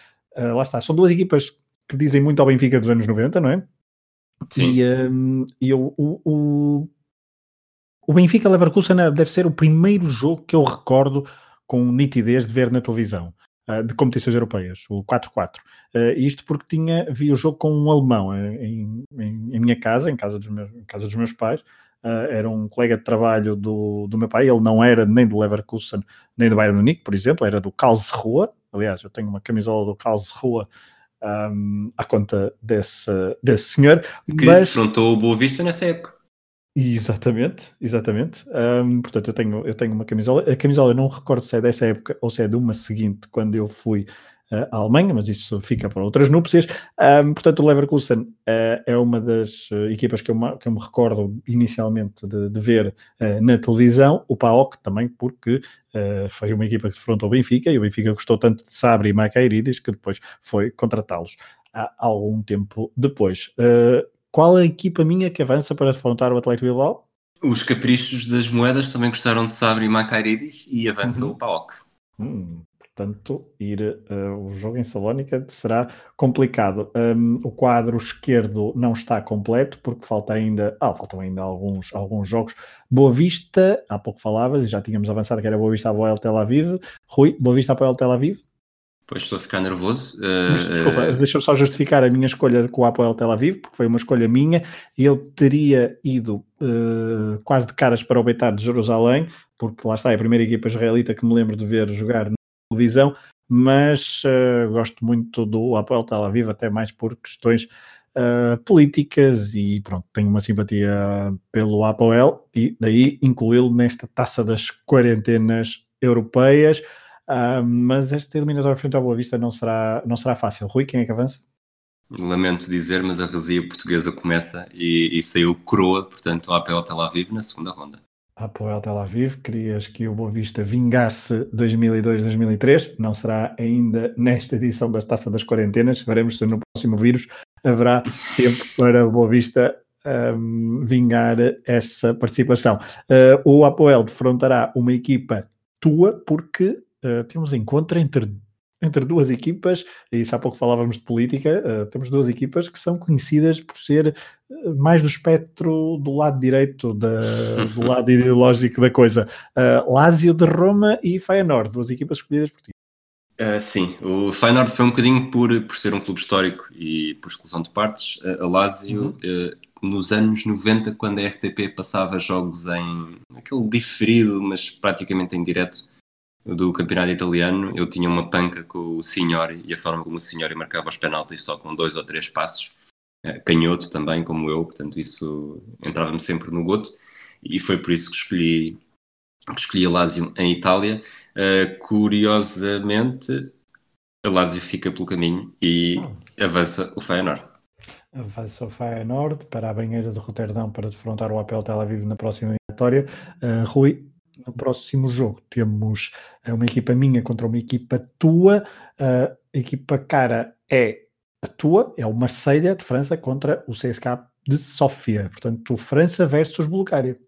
[0.57, 1.51] lá está, são duas equipas
[1.89, 3.63] que dizem muito ao Benfica dos anos 90, não é?
[4.49, 4.73] Sim.
[4.73, 6.89] E, um, e o, o,
[8.07, 11.27] o Benfica Leverkusen deve ser o primeiro jogo que eu recordo
[11.67, 13.33] com nitidez de ver na televisão.
[13.71, 15.59] Ah, de competições europeias, o 4-4.
[15.59, 15.61] Uh,
[15.95, 19.79] ah, isto porque tinha, vi o jogo com um alemão eh, em, em, em minha
[19.79, 21.61] casa, em casa dos meus, em casa dos meus pais.
[22.03, 25.39] Uh, era um colega de trabalho do, do meu pai, ele não era nem do
[25.39, 26.01] Leverkusen,
[26.37, 28.49] nem do Bayern Munique, por exemplo, era do Karlsruhe.
[28.73, 30.67] Aliás, eu tenho uma camisola do Karlsruhe
[31.23, 34.01] um, à conta desse, desse senhor.
[34.37, 34.67] Que mas...
[34.67, 36.20] defrontou o Boa Vista nessa época.
[36.77, 38.45] Exatamente, exatamente.
[38.49, 40.43] Um, portanto, eu tenho, eu tenho uma camisola.
[40.51, 43.27] A camisola eu não recordo se é dessa época ou se é de uma seguinte,
[43.29, 44.07] quando eu fui
[44.53, 46.69] uh, à Alemanha, mas isso fica para outras núpcias.
[47.25, 50.79] Um, portanto, o Leverkusen uh, é uma das uh, equipas que eu, que eu me
[50.81, 52.95] recordo inicialmente de, de ver
[53.43, 54.25] na televisão.
[54.29, 55.61] O PAOK também, porque
[56.31, 59.13] foi uma equipa que defrontou o Benfica e o Benfica gostou tanto de Sabri e
[59.13, 61.37] Macairides que depois foi contratá-los
[61.73, 63.51] há algum tempo depois.
[63.59, 67.07] Uh, qual a equipa minha que avança para defrontar o Atlético Bilbao?
[67.43, 71.33] Os caprichos das moedas também gostaram de Sabri e Macairidis e avança uhum.
[71.33, 71.75] o PAOK.
[72.19, 76.91] Hum, portanto, ir uh, o jogo em Salónica será complicado.
[76.95, 82.29] Um, o quadro esquerdo não está completo porque falta ainda, ah, faltam ainda alguns, alguns
[82.29, 82.55] jogos.
[82.91, 86.19] Boa Vista, há pouco falavas e já tínhamos avançado que era Boa Vista a Boa
[86.19, 86.79] Tel Aviv.
[87.09, 88.39] Rui, Boa Vista a Boa Tel Aviv?
[89.11, 90.17] Pois estou a ficar nervoso.
[90.21, 93.77] Mas, desculpa, uh, deixa-me só justificar a minha escolha com o Apoel Tel Aviv, porque
[93.77, 94.63] foi uma escolha minha.
[94.97, 99.27] Eu teria ido uh, quase de caras para o Beitar de Jerusalém,
[99.59, 102.37] porque lá está, é a primeira equipa israelita que me lembro de ver jogar na
[102.71, 103.17] televisão,
[103.49, 107.67] mas uh, gosto muito do Apoel Tel Aviv, até mais por questões
[108.65, 115.85] políticas e pronto, tenho uma simpatia pelo Apoel e daí incluí-lo nesta taça das quarentenas
[116.03, 116.83] europeias.
[117.31, 120.67] Uh, mas esta eliminatória frente ao Boa Vista não será, não será fácil.
[120.67, 121.39] Rui, quem é que avança?
[122.19, 127.01] Lamento dizer, mas a resia portuguesa começa e, e saiu coroa, portanto, a APO Tel
[127.01, 128.01] Aviv na segunda ronda.
[128.35, 134.57] A APO Tel Aviv, querias que o Boa Vista vingasse 2002-2003, não será ainda nesta
[134.57, 137.29] edição da Taça das Quarentenas, veremos se no próximo vírus
[137.63, 138.03] haverá
[138.37, 142.81] tempo para o Boa Vista um, vingar essa participação.
[143.09, 148.33] Uh, o Apoel defrontará uma equipa tua, porque uh, temos encontro entre,
[148.83, 152.79] entre duas equipas, e isso há pouco falávamos de política, uh, temos duas equipas que
[152.79, 154.15] são conhecidas por ser
[154.51, 159.29] uh, mais do espectro do lado direito, da, do lado ideológico da coisa.
[159.57, 162.71] Uh, Lazio de Roma e Feyenoord, duas equipas escolhidas por ti.
[163.41, 167.29] Uh, sim, o Feyenoord foi um bocadinho por, por ser um clube histórico e por
[167.29, 168.19] exclusão de partes.
[168.19, 169.47] Uh, a Lazio, uhum.
[169.49, 169.57] uh,
[169.89, 175.89] nos anos 90, quando a RTP passava jogos em aquele diferido, mas praticamente em direto,
[176.45, 180.21] do campeonato italiano, eu tinha uma panca com o Signori e a forma como o
[180.21, 182.75] Signori marcava os penaltis só com dois ou três passos.
[183.23, 186.91] Eh, canhoto também, como eu, portanto isso entrava-me sempre no goto
[187.43, 188.79] e foi por isso que escolhi,
[189.47, 191.03] que escolhi a Lazio em Itália.
[191.37, 193.53] Uh, curiosamente,
[194.25, 196.45] a Lazio fica pelo caminho e oh.
[196.45, 197.45] avança o Feyenoord.
[198.13, 202.17] Avança o Feyenoord para a banheira de Roterdão para defrontar o Apel Tel Aviv na
[202.17, 203.07] próxima eliminatória.
[203.43, 204.10] Uh, Rui,
[204.47, 206.13] no próximo jogo temos
[206.45, 208.65] eh, uma equipa minha contra uma equipa tua.
[208.99, 211.07] a equipa cara é
[211.43, 215.29] a tua, é o Marselha de França contra o CSK de Sofia.
[215.31, 217.19] Portanto, França versus Bulgária.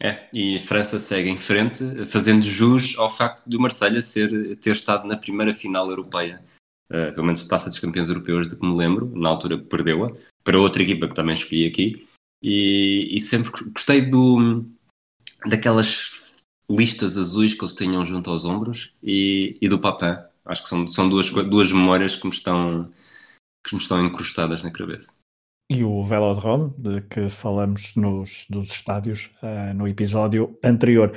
[0.00, 4.72] É, e França segue em frente, fazendo jus ao facto de o Marselha ser, ter
[4.72, 6.42] estado na primeira final europeia,
[6.90, 10.12] uh, pelo menos taça dos campeões europeus, de que me lembro, na altura perdeu-a,
[10.42, 12.06] para outra equipa que também escolhi aqui,
[12.42, 14.64] e, e sempre gostei do,
[15.46, 16.23] daquelas
[16.68, 20.16] listas azuis que eles tinham junto aos ombros e, e do Papin.
[20.44, 22.88] Acho que são, são duas, duas memórias que me estão
[23.66, 25.14] que me estão incrustadas na cabeça.
[25.70, 31.16] E o Velodrome, de que falamos nos, dos estádios uh, no episódio anterior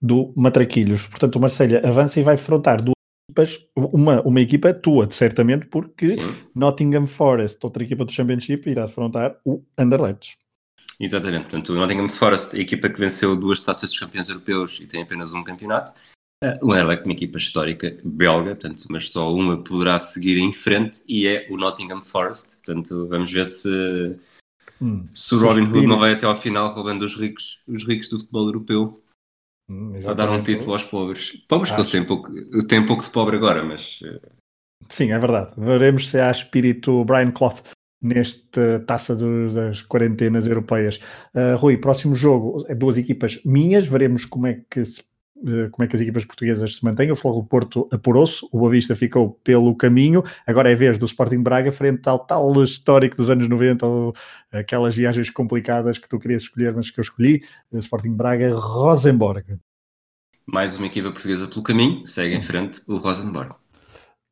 [0.00, 1.06] do Matraquilhos.
[1.06, 2.94] Portanto, o Marselha avança e vai defrontar duas
[3.28, 6.34] equipas, uma, uma equipa tua, certamente, porque Sim.
[6.54, 10.38] Nottingham Forest, outra equipa do Championship, irá defrontar o Anderlecht.
[11.00, 14.86] Exatamente, portanto, o Nottingham Forest, a equipa que venceu duas taças dos campeões europeus e
[14.86, 15.94] tem apenas um campeonato,
[16.42, 21.02] Uh, o Anderlecht, uma equipa histórica belga, portanto, mas só uma poderá seguir em frente
[21.06, 22.62] e é o Nottingham Forest.
[22.64, 24.16] Portanto, vamos ver se,
[24.80, 28.08] hum, se o Robin Hood não vai até ao final roubando os ricos, os ricos
[28.08, 29.02] do futebol europeu
[29.68, 31.32] hum, a dar um título aos pobres.
[31.46, 31.74] Pobres, Acho.
[31.74, 34.00] que eles têm pouco, têm pouco de pobre agora, mas.
[34.00, 34.18] Uh...
[34.88, 35.52] Sim, é verdade.
[35.58, 37.60] Veremos se há espírito Brian Clough
[38.00, 41.00] neste taça do, das quarentenas europeias.
[41.34, 45.02] Uh, Rui, próximo jogo, é duas equipas minhas, veremos como é que se
[45.70, 47.10] como é que as equipas portuguesas se mantêm.
[47.10, 50.22] O Fogo Porto apurou-se, o Boa Vista ficou pelo caminho.
[50.46, 54.12] Agora é a vez do Sporting Braga frente ao tal histórico dos anos 90, ou
[54.52, 57.42] aquelas viagens complicadas que tu querias escolher, mas que eu escolhi.
[57.72, 59.58] Sporting Braga, Rosenborg.
[60.46, 63.54] Mais uma equipa portuguesa pelo caminho, segue em frente o Rosenborg.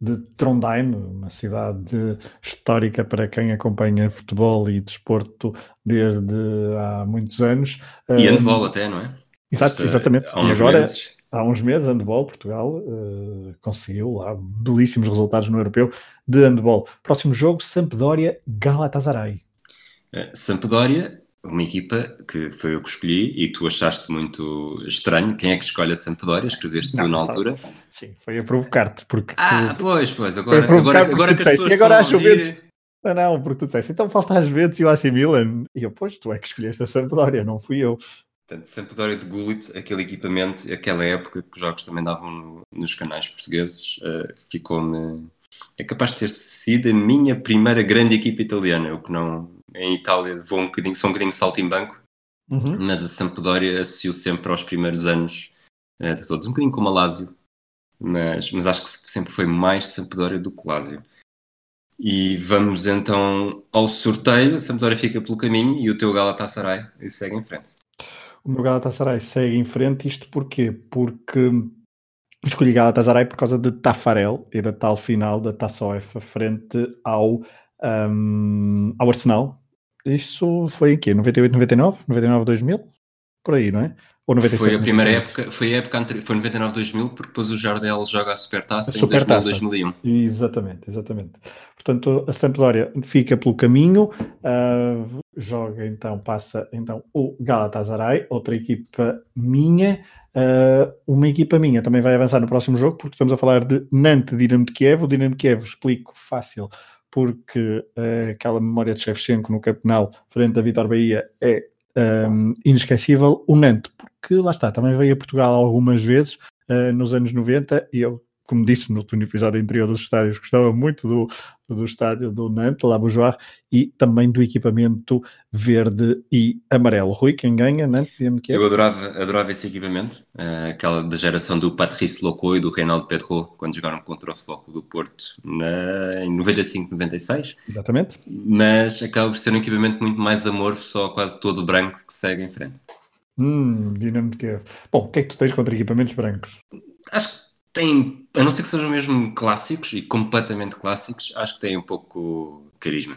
[0.01, 5.53] De Trondheim, uma cidade histórica para quem acompanha futebol e desporto
[5.85, 6.35] desde
[6.79, 7.81] há muitos anos.
[8.09, 9.15] E handball até, não é?
[9.51, 10.27] Exato, exatamente.
[10.37, 11.17] e agora, meses.
[11.33, 15.91] há uns meses, handball, Portugal uh, conseguiu lá belíssimos resultados no europeu
[16.27, 16.87] de handball.
[17.03, 19.41] Próximo jogo, Sampdoria Galatasaray.
[20.15, 21.11] Uh, Sampdoria,
[21.53, 25.37] uma equipa que foi eu que escolhi e tu achaste muito estranho.
[25.37, 26.49] Quem é que escolhe a Sampdoria?
[26.49, 27.57] Escreveste tu na altura?
[27.91, 29.07] Sim, foi a provocar-te.
[29.07, 29.85] Porque ah, tu...
[29.85, 30.39] pois, pois.
[30.39, 32.69] Agora, agora, agora que as pessoas e agora acho ouvir...
[33.05, 35.65] Não, não, porque tu disseste, então falta às vezes e o AC Milan.
[35.75, 37.97] E eu, pois, tu é que escolheste a Sampdoria, não fui eu.
[38.49, 42.95] Portanto, Sampdoria de Gullit, aquele equipamento, aquela época que os jogos também davam no, nos
[42.95, 45.29] canais portugueses, uh, ficou-me.
[45.77, 48.89] É capaz de ter sido a minha primeira grande equipa italiana.
[48.89, 49.51] Eu que não.
[49.75, 52.01] Em Itália vou um bocadinho, sou um bocadinho salto em banco,
[52.51, 52.79] uhum.
[52.81, 55.53] mas a Sampdoria associo sempre aos primeiros anos
[56.03, 57.35] uh, de todos, um bocadinho como a Lazio,
[58.01, 61.03] mas, mas acho que sempre foi mais Sampdoria do que Lazio.
[61.99, 64.55] E vamos então ao sorteio.
[64.55, 67.71] A Sampdoria fica pelo caminho e o teu Galatasaray segue em frente
[68.49, 70.09] o meu Galatasaray segue em frente.
[70.09, 70.73] Isto porquê?
[70.73, 71.51] Porque
[72.45, 77.41] escolhi Galatasaray por causa de Tafarel e da tal final da Taça UEFA frente ao,
[77.83, 79.61] um, ao Arsenal.
[80.05, 81.15] Isso foi em quê?
[81.15, 81.99] 98, 99?
[82.09, 82.81] 99, 2000?
[83.45, 83.97] Por aí, não é?
[84.29, 85.41] Ou 97, foi a primeira 98.
[85.41, 88.91] época, foi a época anterior, foi 99, 2000, porque depois o Jardel joga a Supertaça
[88.91, 89.95] a em 2000, 2001.
[90.05, 91.31] Exatamente, exatamente.
[91.75, 99.19] Portanto, a Sampdoria fica pelo caminho, uh, joga então, passa então o Galatasaray, outra equipa
[99.35, 100.05] minha,
[100.37, 103.87] uh, uma equipa minha também vai avançar no próximo jogo, porque estamos a falar de
[103.91, 106.69] Nantes Dinamo de Kiev, o Dinamo de Kiev explico fácil,
[107.11, 111.65] porque uh, aquela memória de Shevchenko no Campeonato frente a Vitor Bahia é
[111.99, 116.35] um, inesquecível, o Nantes, porque lá está, também veio a Portugal algumas vezes
[116.69, 120.73] uh, nos anos 90 e eu, como disse no, no episódio anterior dos estádios, gostava
[120.73, 121.29] muito do,
[121.69, 123.37] do estádio do Nantes, lá Beaujoire,
[123.71, 125.21] e também do equipamento
[125.53, 127.13] verde e amarelo.
[127.13, 128.57] Rui, quem ganha, Nantes, que é?
[128.57, 133.07] Eu adorava, adorava esse equipamento, uh, aquela da geração do Patrice Locou e do Reinaldo
[133.07, 137.55] Pedro, quando jogaram contra o Futebol do Porto na, em 95, 96.
[137.69, 138.19] Exatamente.
[138.27, 142.43] Mas acaba por ser um equipamento muito mais amorfo, só quase todo branco, que segue
[142.43, 142.81] em frente.
[143.37, 144.63] Hum, Dinamo de Kiev.
[144.91, 146.63] Bom, o que é que tu tens contra equipamentos brancos?
[147.13, 147.48] Acho que
[147.79, 151.83] tem, a não ser que sejam mesmo clássicos e completamente clássicos, acho que tem um
[151.83, 153.17] pouco carisma.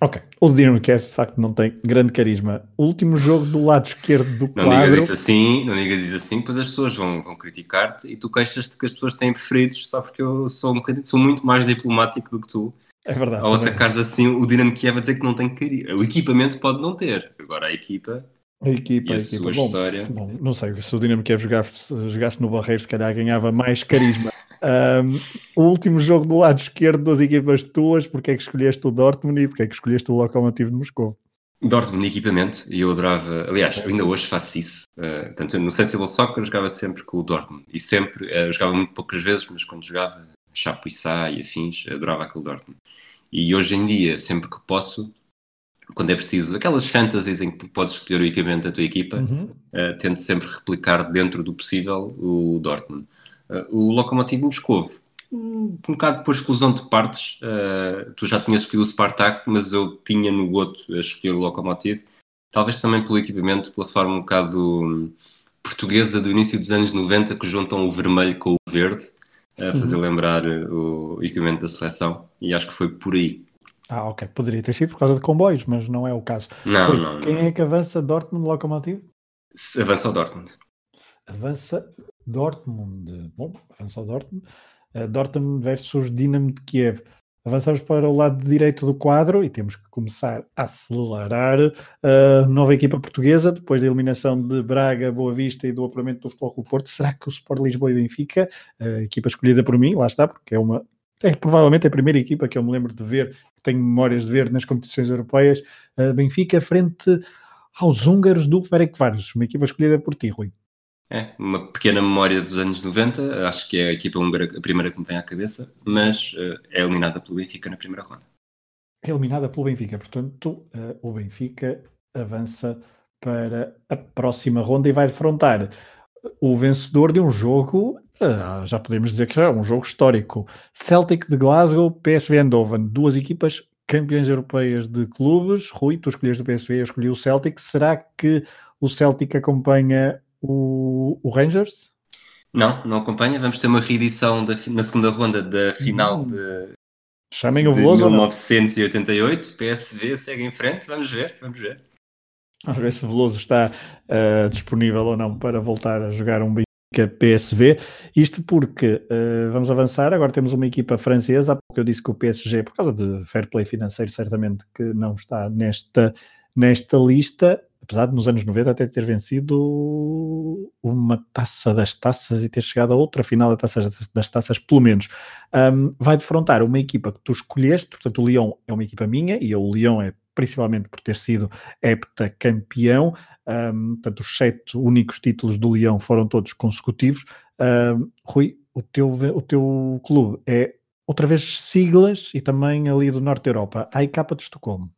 [0.00, 2.62] Ok, o Dinamo Kiev de facto não tem grande carisma.
[2.76, 4.70] O último jogo do lado esquerdo do quadro...
[4.70, 8.16] Não digas isso assim, não digas isso assim, pois as pessoas vão, vão criticar-te e
[8.16, 11.44] tu queixas-te que as pessoas têm preferidos só porque eu sou um bocadinho, sou muito
[11.46, 12.72] mais diplomático do que tu.
[13.04, 13.44] É verdade.
[13.44, 15.94] Ao atacares assim o Dinamo Kiev a dizer que não tem carisma.
[15.94, 18.24] O equipamento pode não ter, agora a equipa
[18.64, 19.50] a equipa, e a, a equipa.
[19.52, 20.06] Bom, história.
[20.10, 23.82] Bom, não sei, se o Dinamo Kiev jogasse, jogasse no Barreiro, se calhar ganhava mais
[23.82, 24.32] carisma.
[25.04, 25.20] um,
[25.56, 29.40] o último jogo do lado esquerdo das equipas tuas, porque é que escolheste o Dortmund
[29.40, 31.18] e porque é que escolheste o Lokomotiv de Moscou?
[31.60, 34.82] Dortmund, equipamento, e eu adorava, aliás, eu ainda hoje faço isso.
[34.96, 38.52] Uh, portanto, no Sensible Soccer eu jogava sempre com o Dortmund, e sempre, uh, eu
[38.52, 42.78] jogava muito poucas vezes, mas quando jogava, Chapuissá e afins, adorava aquele Dortmund.
[43.32, 45.10] E hoje em dia, sempre que posso,
[45.94, 49.44] quando é preciso, aquelas fantasies em que podes escolher o equipamento da tua equipa, uhum.
[49.72, 53.06] uh, tento sempre replicar dentro do possível o Dortmund.
[53.48, 55.00] Uh, o Lokomotiv Moscovo,
[55.30, 59.72] um, um bocado por exclusão de partes, uh, tu já tinhas escolhido o Spartak, mas
[59.72, 62.02] eu tinha no outro a escolher o Lokomotiv,
[62.50, 65.12] talvez também pelo equipamento, pela forma um bocado
[65.62, 69.06] portuguesa do início dos anos 90 que juntam o vermelho com o verde
[69.58, 70.00] a fazer uhum.
[70.00, 73.44] lembrar o equipamento da seleção e acho que foi por aí.
[73.94, 74.26] Ah, ok.
[74.28, 76.48] Poderia ter sido por causa de comboios, mas não é o caso.
[76.64, 77.20] Não, Foi, não.
[77.20, 77.42] Quem não.
[77.42, 79.04] é que avança Dortmund Locomotive?
[79.78, 80.50] Avança o Dortmund.
[81.26, 81.94] Avança
[82.26, 83.30] Dortmund.
[83.36, 84.46] Bom, avança o Dortmund.
[84.94, 87.02] Uh, Dortmund versus Dinamo de Kiev.
[87.44, 91.58] Avançamos para o lado direito do quadro e temos que começar a acelerar
[92.02, 96.30] a nova equipa portuguesa, depois da eliminação de Braga, Boa Vista e do apuramento do
[96.30, 96.88] Futebol Clube Porto.
[96.88, 98.48] Será que o Sport Lisboa e Benfica,
[98.80, 100.86] a equipa escolhida por mim, lá está, porque é uma
[101.22, 104.32] é provavelmente a primeira equipa que eu me lembro de ver, que tenho memórias de
[104.32, 105.62] ver nas competições europeias,
[105.96, 107.20] a Benfica frente
[107.78, 110.52] aos húngaros do Ferencváros, uma equipa escolhida por ti, Rui.
[111.10, 114.90] É, uma pequena memória dos anos 90, acho que é a equipa húngara a primeira
[114.90, 118.26] que me vem à cabeça, mas uh, é eliminada pelo Benfica na primeira ronda.
[119.04, 122.80] É eliminada pelo Benfica, portanto, uh, o Benfica avança
[123.20, 125.68] para a próxima ronda e vai defrontar
[126.40, 130.46] o vencedor de um jogo, uh, já podemos dizer que já é um jogo histórico.
[130.72, 135.70] Celtic de Glasgow, PSV Eindhoven, duas equipas campeões europeias de clubes.
[135.70, 137.58] Rui, tu escolheste o PSV, eu escolhi o Celtic.
[137.58, 138.44] Será que
[138.80, 141.92] o Celtic acompanha o, o Rangers?
[142.52, 143.38] Não, não acompanha.
[143.38, 146.26] Vamos ter uma reedição da, na segunda ronda da final hum.
[146.26, 146.72] de,
[147.32, 148.04] Chamem o Veloso.
[148.04, 149.56] De 1988.
[149.56, 150.86] PSV segue em frente.
[150.86, 151.80] Vamos ver, vamos ver.
[152.64, 153.72] Vamos ver se Veloso está
[154.06, 156.52] uh, disponível ou não para voltar a jogar um
[156.92, 157.78] Benfica PSV.
[158.14, 160.12] Isto porque uh, vamos avançar.
[160.12, 161.54] Agora temos uma equipa francesa.
[161.54, 164.82] Há pouco eu disse que o PSG, por causa de fair play financeiro, certamente que
[164.82, 166.12] não está nesta,
[166.54, 172.48] nesta lista apesar de nos anos 90 até ter vencido uma taça das taças e
[172.48, 175.08] ter chegado a outra final da taça das taças, pelo menos,
[175.52, 179.36] um, vai defrontar uma equipa que tu escolheste, portanto o Lyon é uma equipa minha,
[179.42, 181.50] e o Lyon é principalmente por ter sido
[181.82, 183.14] heptacampeão,
[183.46, 187.24] um, portanto os sete únicos títulos do Lyon foram todos consecutivos.
[187.60, 190.74] Um, Rui, o teu, o teu clube é
[191.06, 194.90] outra vez siglas e também ali do Norte da Europa, a AIK de Estocolmo.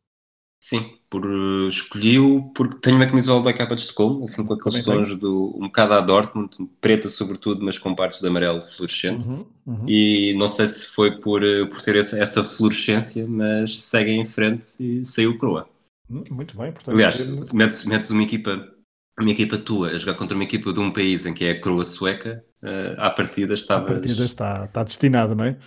[0.65, 4.83] Sim, por, uh, escolhi-o porque tenho uma camisola da capa de Estocolmo, assim com aqueles
[4.83, 9.27] tons do, um bocado a Dortmund, preta sobretudo, mas com partes de amarelo fluorescente.
[9.27, 9.85] Uhum, uhum.
[9.87, 14.25] E não sei se foi por, uh, por ter essa, essa fluorescência, mas segue em
[14.25, 15.69] frente e saiu croa.
[16.09, 16.95] Hum, muito bem, portanto.
[16.95, 17.19] Aliás,
[17.53, 18.67] metes, metes uma equipa
[19.19, 21.61] uma equipa tua a jogar contra uma equipa de um país em que é a
[21.61, 23.83] coroa sueca, uh, à partida estava.
[23.83, 25.57] À partida está, está destinado, não é?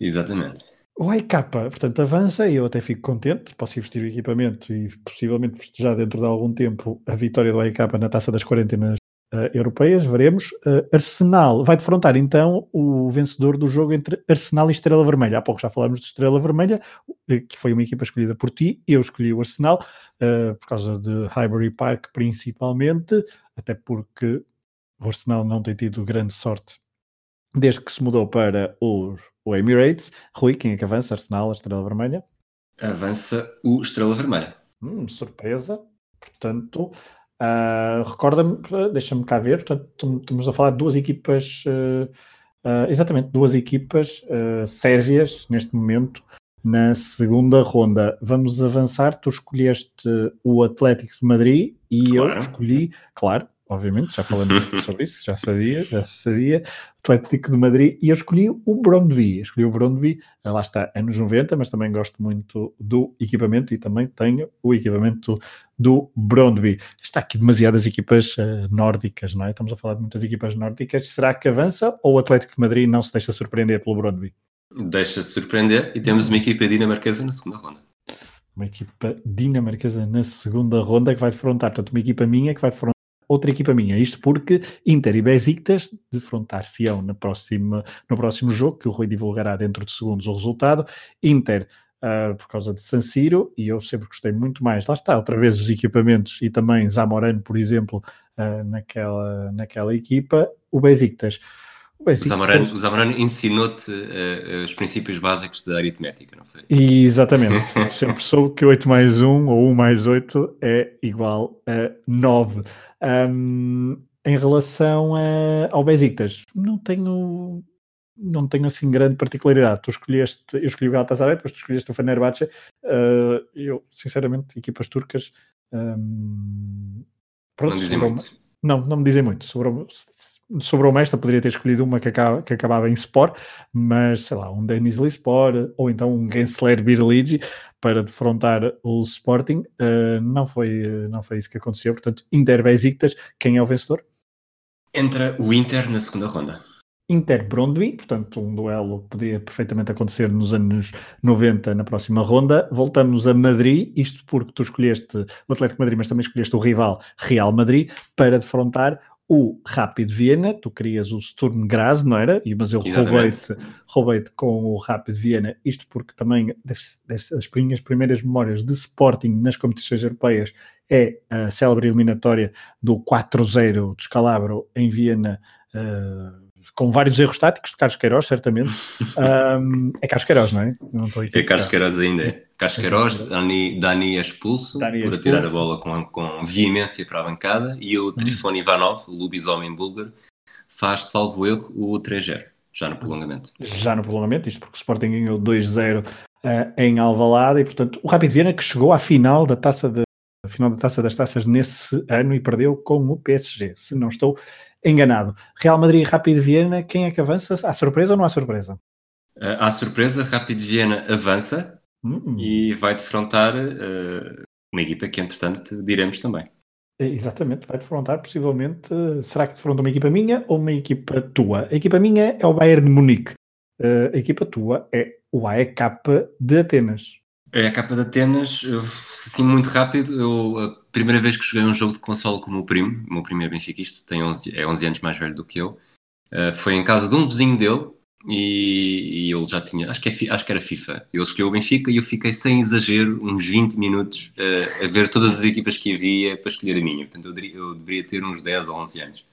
[0.00, 0.75] Exatamente.
[0.98, 3.54] O AIK, portanto, avança e eu até fico contente.
[3.54, 7.60] Posso ir vestir o equipamento e possivelmente festejar dentro de algum tempo a vitória do
[7.60, 8.96] AIK na taça das quarentenas
[9.34, 10.06] uh, europeias.
[10.06, 10.52] Veremos.
[10.64, 15.36] Uh, Arsenal vai defrontar então o vencedor do jogo entre Arsenal e Estrela Vermelha.
[15.36, 16.80] Há pouco já falámos de Estrela Vermelha,
[17.28, 18.82] eh, que foi uma equipa escolhida por ti.
[18.88, 19.84] Eu escolhi o Arsenal
[20.22, 23.22] uh, por causa de Highbury Park, principalmente,
[23.54, 24.42] até porque
[24.98, 26.80] o Arsenal não tem tido grande sorte
[27.54, 30.12] desde que se mudou para os, o Emirates.
[30.34, 31.14] Rui, quem é que avança?
[31.14, 32.24] Arsenal, a Estrela Vermelha?
[32.80, 34.54] Avança o Estrela Vermelha.
[34.82, 35.80] Hum, surpresa.
[36.20, 36.90] Portanto,
[37.40, 38.58] uh, recorda-me,
[38.92, 42.10] deixa-me cá ver, portanto, estamos a falar de duas equipas, uh,
[42.68, 44.24] uh, exatamente, duas equipas
[44.66, 46.22] sérvias neste momento
[46.66, 48.18] na segunda ronda.
[48.20, 49.14] Vamos avançar.
[49.14, 50.08] Tu escolheste
[50.42, 52.32] o Atlético de Madrid e claro.
[52.32, 56.62] eu escolhi, claro, obviamente, já falamos sobre isso, já sabia, já sabia,
[56.98, 61.16] Atlético de Madrid, e eu escolhi o Brondby, escolhi o Brondby, eh, lá está, anos
[61.16, 65.38] 90, mas também gosto muito do equipamento e também tenho o equipamento
[65.78, 66.80] do Brondby.
[67.00, 69.50] Está aqui demasiadas equipas uh, nórdicas, não é?
[69.50, 72.88] Estamos a falar de muitas equipas nórdicas, será que avança ou o Atlético de Madrid
[72.88, 74.32] não se deixa surpreender pelo Brondby?
[74.88, 77.86] Deixa-se surpreender e temos uma equipa dinamarquesa na segunda ronda
[78.56, 82.70] uma equipa dinamarquesa na segunda ronda que vai defrontar, portanto, uma equipa minha que vai
[82.70, 82.95] defrontar
[83.28, 83.98] outra equipa minha.
[83.98, 89.56] Isto porque Inter e Besiktas defrontar-se-ão no próximo, no próximo jogo, que o Rui divulgará
[89.56, 90.86] dentro de segundos o resultado.
[91.22, 95.16] Inter Uh, por causa de San Siro, e eu sempre gostei muito mais, lá está,
[95.16, 98.02] outra vez os equipamentos e também Zamorano, por exemplo,
[98.36, 101.40] uh, naquela, naquela equipa, o Besiktas.
[101.98, 106.64] O, Zamorano, ensinou-te uh, os princípios básicos da aritmética, não foi?
[106.68, 112.62] Exatamente, sempre soube que 8 mais 1 ou 1 mais 8 é igual a 9.
[113.02, 117.64] Um, em relação a, ao Besiktas, não tenho
[118.16, 119.82] não tenho assim grande particularidade.
[119.82, 122.44] Tu escolheste, eu escolhi o Galatasaray, depois tu escolheste o Fenerbahçe.
[122.82, 125.32] Uh, eu, sinceramente, equipas turcas.
[125.70, 127.04] Um,
[127.54, 128.40] pronto, não dizem muito.
[128.62, 129.44] Não, não me dizem muito.
[129.44, 129.86] Sobre,
[130.60, 133.38] sobre o Mestre, poderia ter escolhido uma que, acaba, que acabava em Sport,
[133.72, 137.40] mas sei lá, um Denizli Sport ou então um Gensler Birligi
[137.80, 139.64] para defrontar o Sporting.
[139.80, 141.94] Uh, não, foi, não foi isso que aconteceu.
[141.94, 144.04] Portanto, Inter Besiktas, quem é o vencedor?
[144.94, 146.64] Entra o Inter na segunda ronda.
[147.08, 150.90] Inter Brondby, portanto, um duelo que poderia perfeitamente acontecer nos anos
[151.22, 152.68] 90 na próxima ronda.
[152.72, 157.00] Voltamos a Madrid, isto porque tu escolheste o Atlético Madrid, mas também escolheste o rival
[157.16, 162.40] Real Madrid para defrontar o Rapid Viena, tu querias o Sturm Graz, não era?
[162.56, 163.56] Mas eu roubei-te
[163.86, 168.72] roubei com o Rapid Viena, isto porque também deve, deve as minhas primeiras memórias de
[168.72, 170.52] Sporting nas competições europeias
[170.90, 172.52] é a célebre eliminatória
[172.82, 175.40] do 4-0 de Scalabro em Viena,
[175.74, 178.70] uh, com vários erros táticos de Carlos Queiroz, certamente.
[179.60, 180.76] um, é Carlos Queiroz, não é?
[180.92, 182.22] Não é Carlos Queiroz ainda.
[182.22, 182.45] É.
[182.56, 187.20] Carlos Queiroz, Dani, Dani é expulso Dani por atirar a bola com, com veemência para
[187.20, 188.12] a bancada e o hum.
[188.12, 190.12] Trifone Ivanov, o lobisomem búlgaro,
[190.68, 193.52] faz, salvo erro, o 3-0, já no prolongamento.
[193.60, 196.08] Já no prolongamento, isto porque o Sporting ganhou 2-0 uh,
[196.44, 200.02] eh, em Alvalade e, portanto, o Rapid Viena que chegou à final da taça de,
[200.48, 204.38] final da taça das taças nesse ano e perdeu com o PSG, se não estou
[204.82, 205.36] enganado.
[205.60, 207.54] Real Madrid e Rapid Viena, quem é que avança?
[207.68, 208.80] Há surpresa ou não há surpresa?
[209.36, 211.75] Uh, há surpresa, Rapid Viena avança
[212.14, 214.42] uh e vai defrontar uh,
[214.72, 216.48] uma equipa que, entretanto, diremos também.
[216.98, 218.88] É, exatamente, vai defrontar possivelmente.
[219.22, 221.68] Será que defronta uma equipa minha ou uma equipa tua?
[221.70, 223.34] A equipa minha é o Bayern de Munique.
[223.80, 225.76] Uh, a equipa tua é o AEK
[226.40, 227.20] de Atenas.
[227.52, 231.62] É a capa de Atenas, eu, assim muito rápido, eu, a primeira vez que joguei
[231.62, 234.54] um jogo de console com o meu primo, o meu primo é benfiquista, tem 11,
[234.54, 235.78] é 11 anos mais velho do que eu,
[236.32, 237.95] uh, foi em casa de um vizinho dele
[238.28, 241.50] e, e ele já tinha, acho que, é, acho que era FIFA, ele escolheu o
[241.50, 245.78] Benfica e eu fiquei sem exagero uns 20 minutos uh, a ver todas as equipas
[245.78, 249.00] que havia para escolher a minha, portanto eu, eu deveria ter uns 10 ou 11
[249.00, 249.24] anos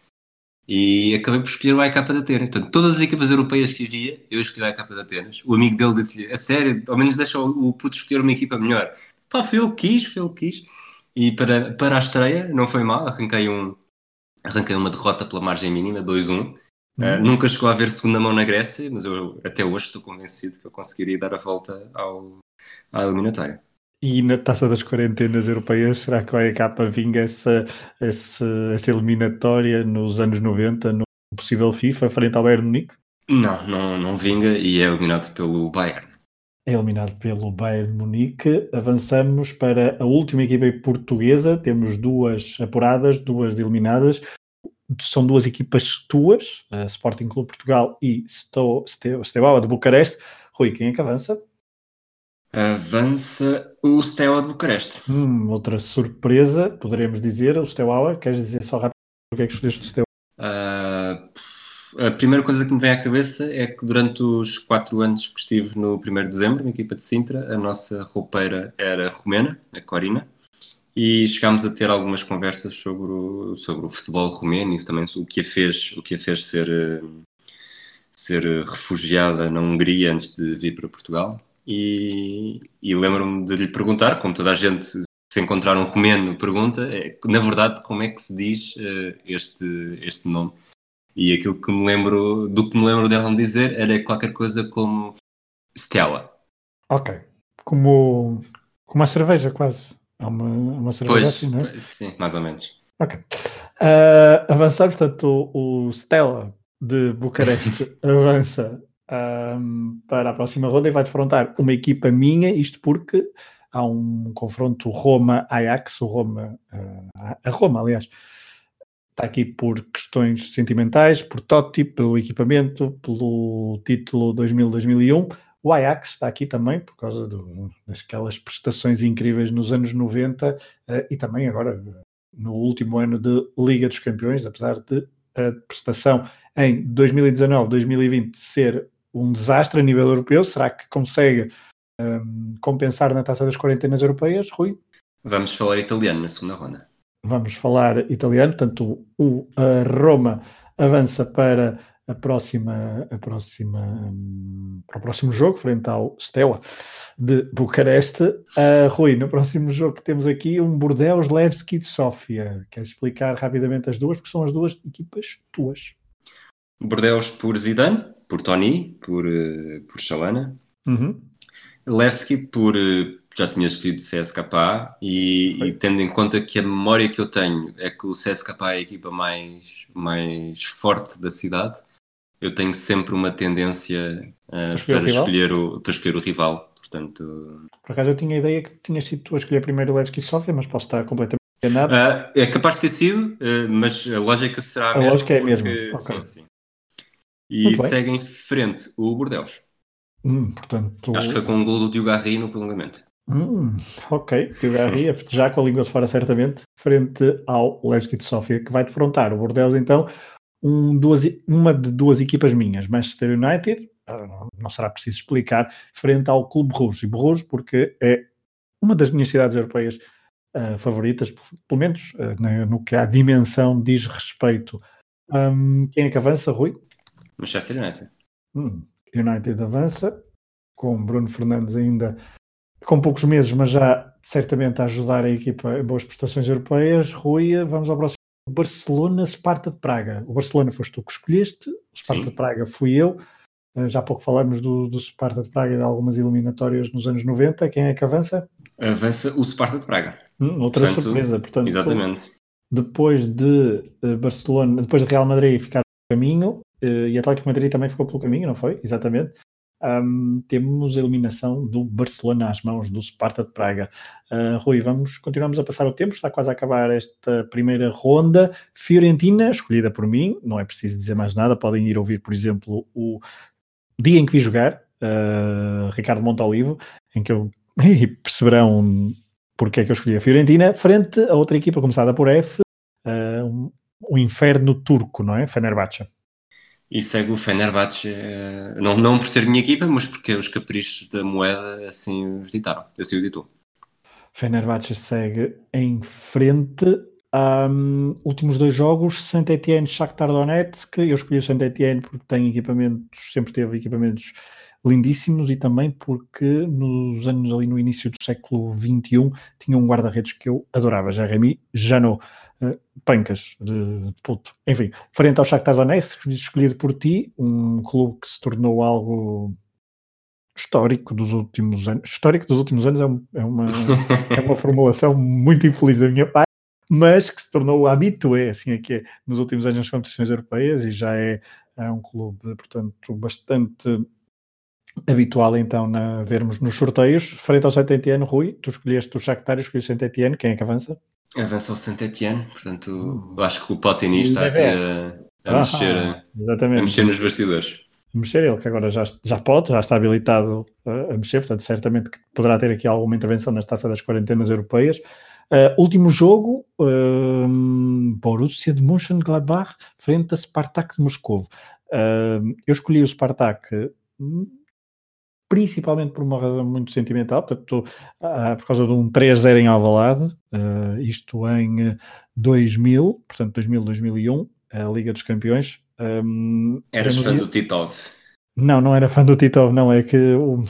[0.67, 2.49] e acabei por escolher o AEK de Atenas.
[2.49, 5.41] Portanto, todas as equipas europeias que havia, eu escolhi o AEK de Atenas.
[5.45, 8.57] O amigo dele disse-lhe, a sério, ao menos deixa o, o puto escolher uma equipa
[8.57, 8.93] melhor.
[9.29, 10.65] Pá, foi ele que quis, foi ele que quis.
[11.15, 13.75] E para, para a estreia, não foi mal, arranquei, um,
[14.43, 16.55] arranquei uma derrota pela margem mínima, 2-1.
[16.97, 17.05] Uhum.
[17.05, 20.59] Uh, nunca chegou a haver segunda mão na Grécia, mas eu até hoje estou convencido
[20.59, 22.39] que eu conseguiria dar a volta ao,
[22.91, 23.61] à eliminatória.
[24.01, 26.59] E na taça das quarentenas europeias, será que a EK
[26.91, 27.65] vinga essa,
[28.01, 31.03] essa, essa eliminatória nos anos 90 no
[31.35, 32.95] possível FIFA frente ao Bayern Munique?
[33.29, 36.05] Não, não, não vinga e é eliminado pelo Bayern.
[36.65, 38.69] É eliminado pelo Bayern Munique.
[38.73, 41.57] Avançamos para a última equipa portuguesa.
[41.57, 44.21] Temos duas apuradas, duas eliminadas.
[44.99, 50.17] São duas equipas tuas, a Sporting Clube Portugal e Steaua de Bucareste.
[50.53, 51.41] Rui, quem é que avança?
[52.51, 55.01] Avança o Steaua de Bucareste.
[55.09, 58.15] Hum, outra surpresa, poderemos dizer, o Steaua.
[58.17, 58.93] Queres dizer só rápido
[59.33, 60.05] o que é que escolheste o Steaua?
[60.37, 61.33] Uh,
[61.97, 65.39] a primeira coisa que me vem à cabeça é que durante os quatro anos que
[65.39, 69.81] estive no 1 de dezembro, na equipa de Sintra, a nossa roupeira era romena, a
[69.81, 70.27] Corina,
[70.95, 75.25] e chegámos a ter algumas conversas sobre o, sobre o futebol romeno isso também o
[75.25, 76.69] que a fez, o que a fez ser,
[78.11, 84.19] ser refugiada na Hungria antes de vir para Portugal e, e lembro-me de lhe perguntar,
[84.19, 88.21] como toda a gente se encontrar um romeno pergunta, é, na verdade, como é que
[88.21, 90.53] se diz uh, este, este nome?
[91.15, 94.67] E aquilo que me lembro, do que me lembro dela me dizer era qualquer coisa
[94.67, 95.15] como
[95.77, 96.31] Stella.
[96.89, 97.21] Ok.
[97.63, 98.43] Como,
[98.85, 99.95] como a cerveja, quase.
[100.23, 101.79] Há uma, uma cerveja pois, assim, não é?
[101.79, 102.81] Sim, mais ou menos.
[102.99, 103.19] Ok.
[103.19, 110.91] Uh, avançar, portanto, o, o Stella de Bucareste avança um, para a próxima ronda e
[110.91, 113.23] vai defrontar uma equipa minha, isto porque
[113.71, 118.07] há um confronto Roma-Ajax, o Roma, uh, a Roma, aliás,
[119.11, 125.35] está aqui por questões sentimentais, por Totti, pelo equipamento, pelo título 2000-2001.
[125.63, 130.57] O Ajax está aqui também por causa do, daquelas prestações incríveis nos anos 90 uh,
[131.09, 131.81] e também agora
[132.35, 139.31] no último ano de Liga dos Campeões, apesar de a prestação em 2019-2020 ser um
[139.31, 140.43] desastre a nível europeu.
[140.43, 141.51] Será que consegue
[141.99, 144.77] um, compensar na taça das quarentenas europeias, Rui?
[145.23, 146.89] Vamos falar italiano na segunda ronda.
[147.25, 149.47] Vamos falar italiano, portanto o
[149.87, 150.41] Roma
[150.77, 156.59] avança para a próxima, a próxima, um, para o próximo jogo, frente ao Steaua
[157.17, 158.23] de Bucareste.
[158.23, 162.67] Uh, Rui, no próximo jogo temos aqui um Bordeaux Levski de Sofia.
[162.69, 165.95] Queres explicar rapidamente as duas, porque são as duas equipas tuas.
[166.79, 170.57] Bordeaux por Zidane, por Tony, por, uh, por Chalana.
[170.85, 171.21] Uhum.
[171.87, 177.09] Levski por uh, já tinha escolhido CSKA e, e, tendo em conta que a memória
[177.09, 181.79] que eu tenho é que o CSKA é a equipa mais, mais forte da cidade,
[182.45, 186.71] eu tenho sempre uma tendência uh, para, escolher o, para escolher o rival.
[186.77, 189.95] Portanto, Por acaso eu tinha a ideia que tinhas sido tu a escolher primeiro o
[189.95, 191.39] Levski Sofia, mas posso estar completamente
[191.71, 192.31] nada?
[192.35, 195.11] Uh, é capaz de ter sido, uh, mas a lógica será a, a mesma.
[195.11, 195.69] lógica é a mesma.
[195.69, 195.99] Okay.
[195.99, 196.45] Sim, sim.
[197.49, 199.61] E segue em frente o Bordeus.
[200.23, 201.15] Hum, portanto...
[201.15, 203.03] Acho que foi com um gol do Diogo Garri no prolongamento.
[203.27, 203.77] Hum,
[204.09, 208.23] ok, Diogo Garri a festejar com a língua de fora certamente, frente ao Levski de
[208.23, 210.09] Sofia, que vai defrontar o Bordeus então,
[210.63, 216.29] um, duas, uma de duas equipas minhas, Manchester United, ah, não será preciso explicar, frente
[216.29, 217.05] ao Clube Rouge.
[217.05, 218.25] E Bruges, porque é
[218.81, 219.97] uma das minhas cidades europeias
[220.55, 221.31] uh, favoritas,
[221.67, 224.81] pelo menos uh, no que a dimensão diz respeito.
[225.29, 226.75] Um, quem é que avança, Rui?
[227.37, 228.09] Manchester United.
[228.55, 228.85] Hum,
[229.15, 230.23] United avança,
[230.75, 232.17] com Bruno Fernandes ainda
[232.85, 237.13] com poucos meses, mas já certamente a ajudar a equipa em boas prestações europeias.
[237.13, 238.22] Rui, vamos ao próximo.
[238.49, 240.23] Barcelona, Sparta de Praga.
[240.27, 242.29] O Barcelona foste tu que escolheste, o Sparta Sim.
[242.29, 243.17] de Praga fui eu.
[243.75, 247.07] Eh, já há pouco falamos do, do Sparta de Praga e de algumas eliminatórias nos
[247.07, 247.69] anos 90.
[247.69, 248.49] Quem é que avança?
[248.79, 250.19] Avança o Sparta de Praga.
[250.39, 251.39] Hum, outra portanto, surpresa.
[251.39, 252.31] Portanto, exatamente.
[252.71, 257.71] Depois de uh, Barcelona, depois de Real Madrid ficar no caminho, uh, e Atlético Madrid
[257.71, 258.79] também ficou pelo caminho, não foi?
[258.83, 259.39] Exatamente.
[259.83, 263.89] Um, temos a eliminação do Barcelona às mãos do Sparta de Praga.
[264.31, 268.55] Uh, Rui, vamos, continuamos a passar o tempo, está quase a acabar esta primeira ronda.
[268.73, 272.87] Fiorentina, escolhida por mim, não é preciso dizer mais nada, podem ir ouvir, por exemplo,
[272.95, 273.19] o
[273.99, 276.77] dia em que vi jogar, uh, Ricardo Montolivo,
[277.13, 277.51] em que eu
[278.23, 279.13] perceberão
[279.57, 282.61] porque é que eu escolhi a Fiorentina, frente a outra equipa começada por F,
[283.05, 283.71] uh,
[284.09, 285.45] um inferno turco, não é?
[285.45, 286.07] Fenerbahçe.
[286.93, 291.09] E segue o Fenerbahçe, uh, não, não por ser minha equipa, mas porque os caprichos
[291.09, 293.49] da moeda assim os ditaram, assim o ditou.
[294.31, 296.85] Fenerbahçe segue em frente
[297.33, 300.99] um, últimos dois jogos, Saint-Etienne, Shakhtar Donetsk.
[300.99, 304.33] Eu escolhi o Saint-Etienne porque tem equipamentos, sempre teve equipamentos
[304.85, 310.33] lindíssimos e também porque nos anos ali no início do século XXI tinha um guarda-redes
[310.33, 312.23] que eu adorava, Jeremy Janot.
[312.61, 314.55] Uh, pancas de, de puto.
[314.65, 319.53] Enfim, frente ao Shakhtar Donetsk, escolhido por ti, um clube que se tornou algo
[320.55, 322.09] histórico dos últimos anos.
[322.09, 323.71] Histórico dos últimos anos é, um, é uma,
[324.37, 326.49] é uma formulação muito infeliz da minha parte,
[326.89, 330.85] mas que se tornou habitué, assim é que é, nos últimos anos nas competições europeias
[330.85, 331.41] e já é,
[331.77, 334.05] é um clube, portanto, bastante
[335.07, 337.31] habitual então na vermos nos sorteios.
[337.31, 340.63] Frente ao Saint-Etienne, Rui, tu escolheste o Shakhtar e escolhi o Saint-Etienne, quem é que
[340.63, 340.99] avança?
[341.35, 343.41] Avança o Saint-Etienne, portanto, hum.
[343.41, 345.07] acho que o Platini está aqui a,
[345.45, 347.79] a, ah, mexer, a mexer nos bastidores.
[348.13, 352.11] A mexer ele, que agora já, já pode, já está habilitado a, mexer, portanto, certamente
[352.11, 354.99] que poderá ter aqui alguma intervenção nas taças das quarentenas europeias.
[355.51, 357.47] Uh, último jogo, uh,
[358.17, 361.47] Borussia de Mönchengladbach frente a Spartak de Moscou.
[361.87, 364.47] Uh, eu escolhi o Spartak hum,
[365.47, 367.83] principalmente por uma razão muito sentimental, portanto,
[368.57, 370.35] por causa de um 3-0 em Alvalade,
[371.01, 371.95] isto em
[372.35, 375.79] 2000, portanto 2000-2001, a Liga dos Campeões.
[375.99, 377.39] Um, Eras fã dia...
[377.39, 377.93] do Titov?
[378.55, 380.63] Não, não era fã do Titov, não, é que o,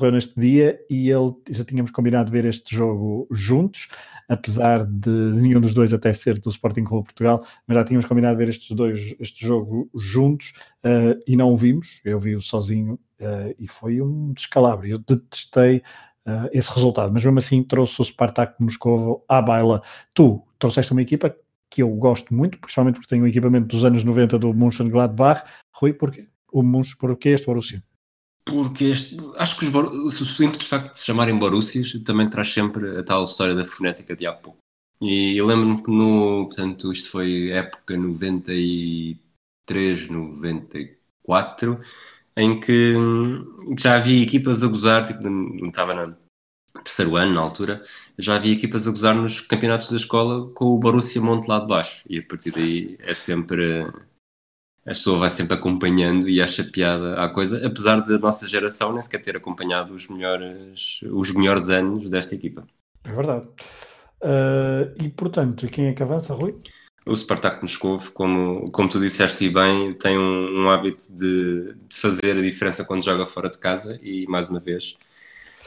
[0.00, 3.88] morreu neste dia e ele já tínhamos combinado ver este jogo juntos,
[4.26, 8.38] apesar de nenhum dos dois até ser do Sporting Clube Portugal, mas já tínhamos combinado
[8.38, 13.54] ver estes dois, este jogo juntos uh, e não o vimos, eu vi-o sozinho uh,
[13.58, 14.86] e foi um descalabro.
[14.86, 15.82] Eu detestei
[16.26, 19.82] uh, esse resultado, mas mesmo assim trouxe o Spartak Moscovo à baila.
[20.14, 21.36] Tu trouxeste uma equipa
[21.68, 25.44] que eu gosto muito, principalmente porque tem um equipamento dos anos 90 do Mönchengladbach.
[25.72, 26.26] Rui, porquê?
[26.52, 27.80] O Munch, porquê este Borussia?
[28.50, 32.98] Porque este, acho que os, o simples facto de se chamarem Borussias também traz sempre
[32.98, 34.58] a tal história da fonética de há pouco.
[35.00, 41.80] E eu lembro-me que no, portanto, isto foi época 93, 94,
[42.36, 42.94] em que,
[43.76, 46.14] que já havia equipas a gozar, tipo, não estava no
[46.84, 47.82] terceiro ano na altura,
[48.18, 51.68] já havia equipas a gozar nos campeonatos da escola com o Borussia Monte lá de
[51.68, 52.04] baixo.
[52.08, 53.86] E a partir daí é sempre
[54.84, 59.02] a pessoa vai sempre acompanhando e acha piada à coisa, apesar da nossa geração nem
[59.02, 62.66] sequer ter acompanhado os melhores, os melhores anos desta equipa.
[63.04, 63.46] É verdade.
[64.22, 66.54] Uh, e portanto, quem é que avança, Rui?
[67.06, 71.96] O Spartak Moscou, como, como tu disseste e bem, tem um, um hábito de, de,
[71.96, 74.96] fazer a diferença quando joga fora de casa e mais uma vez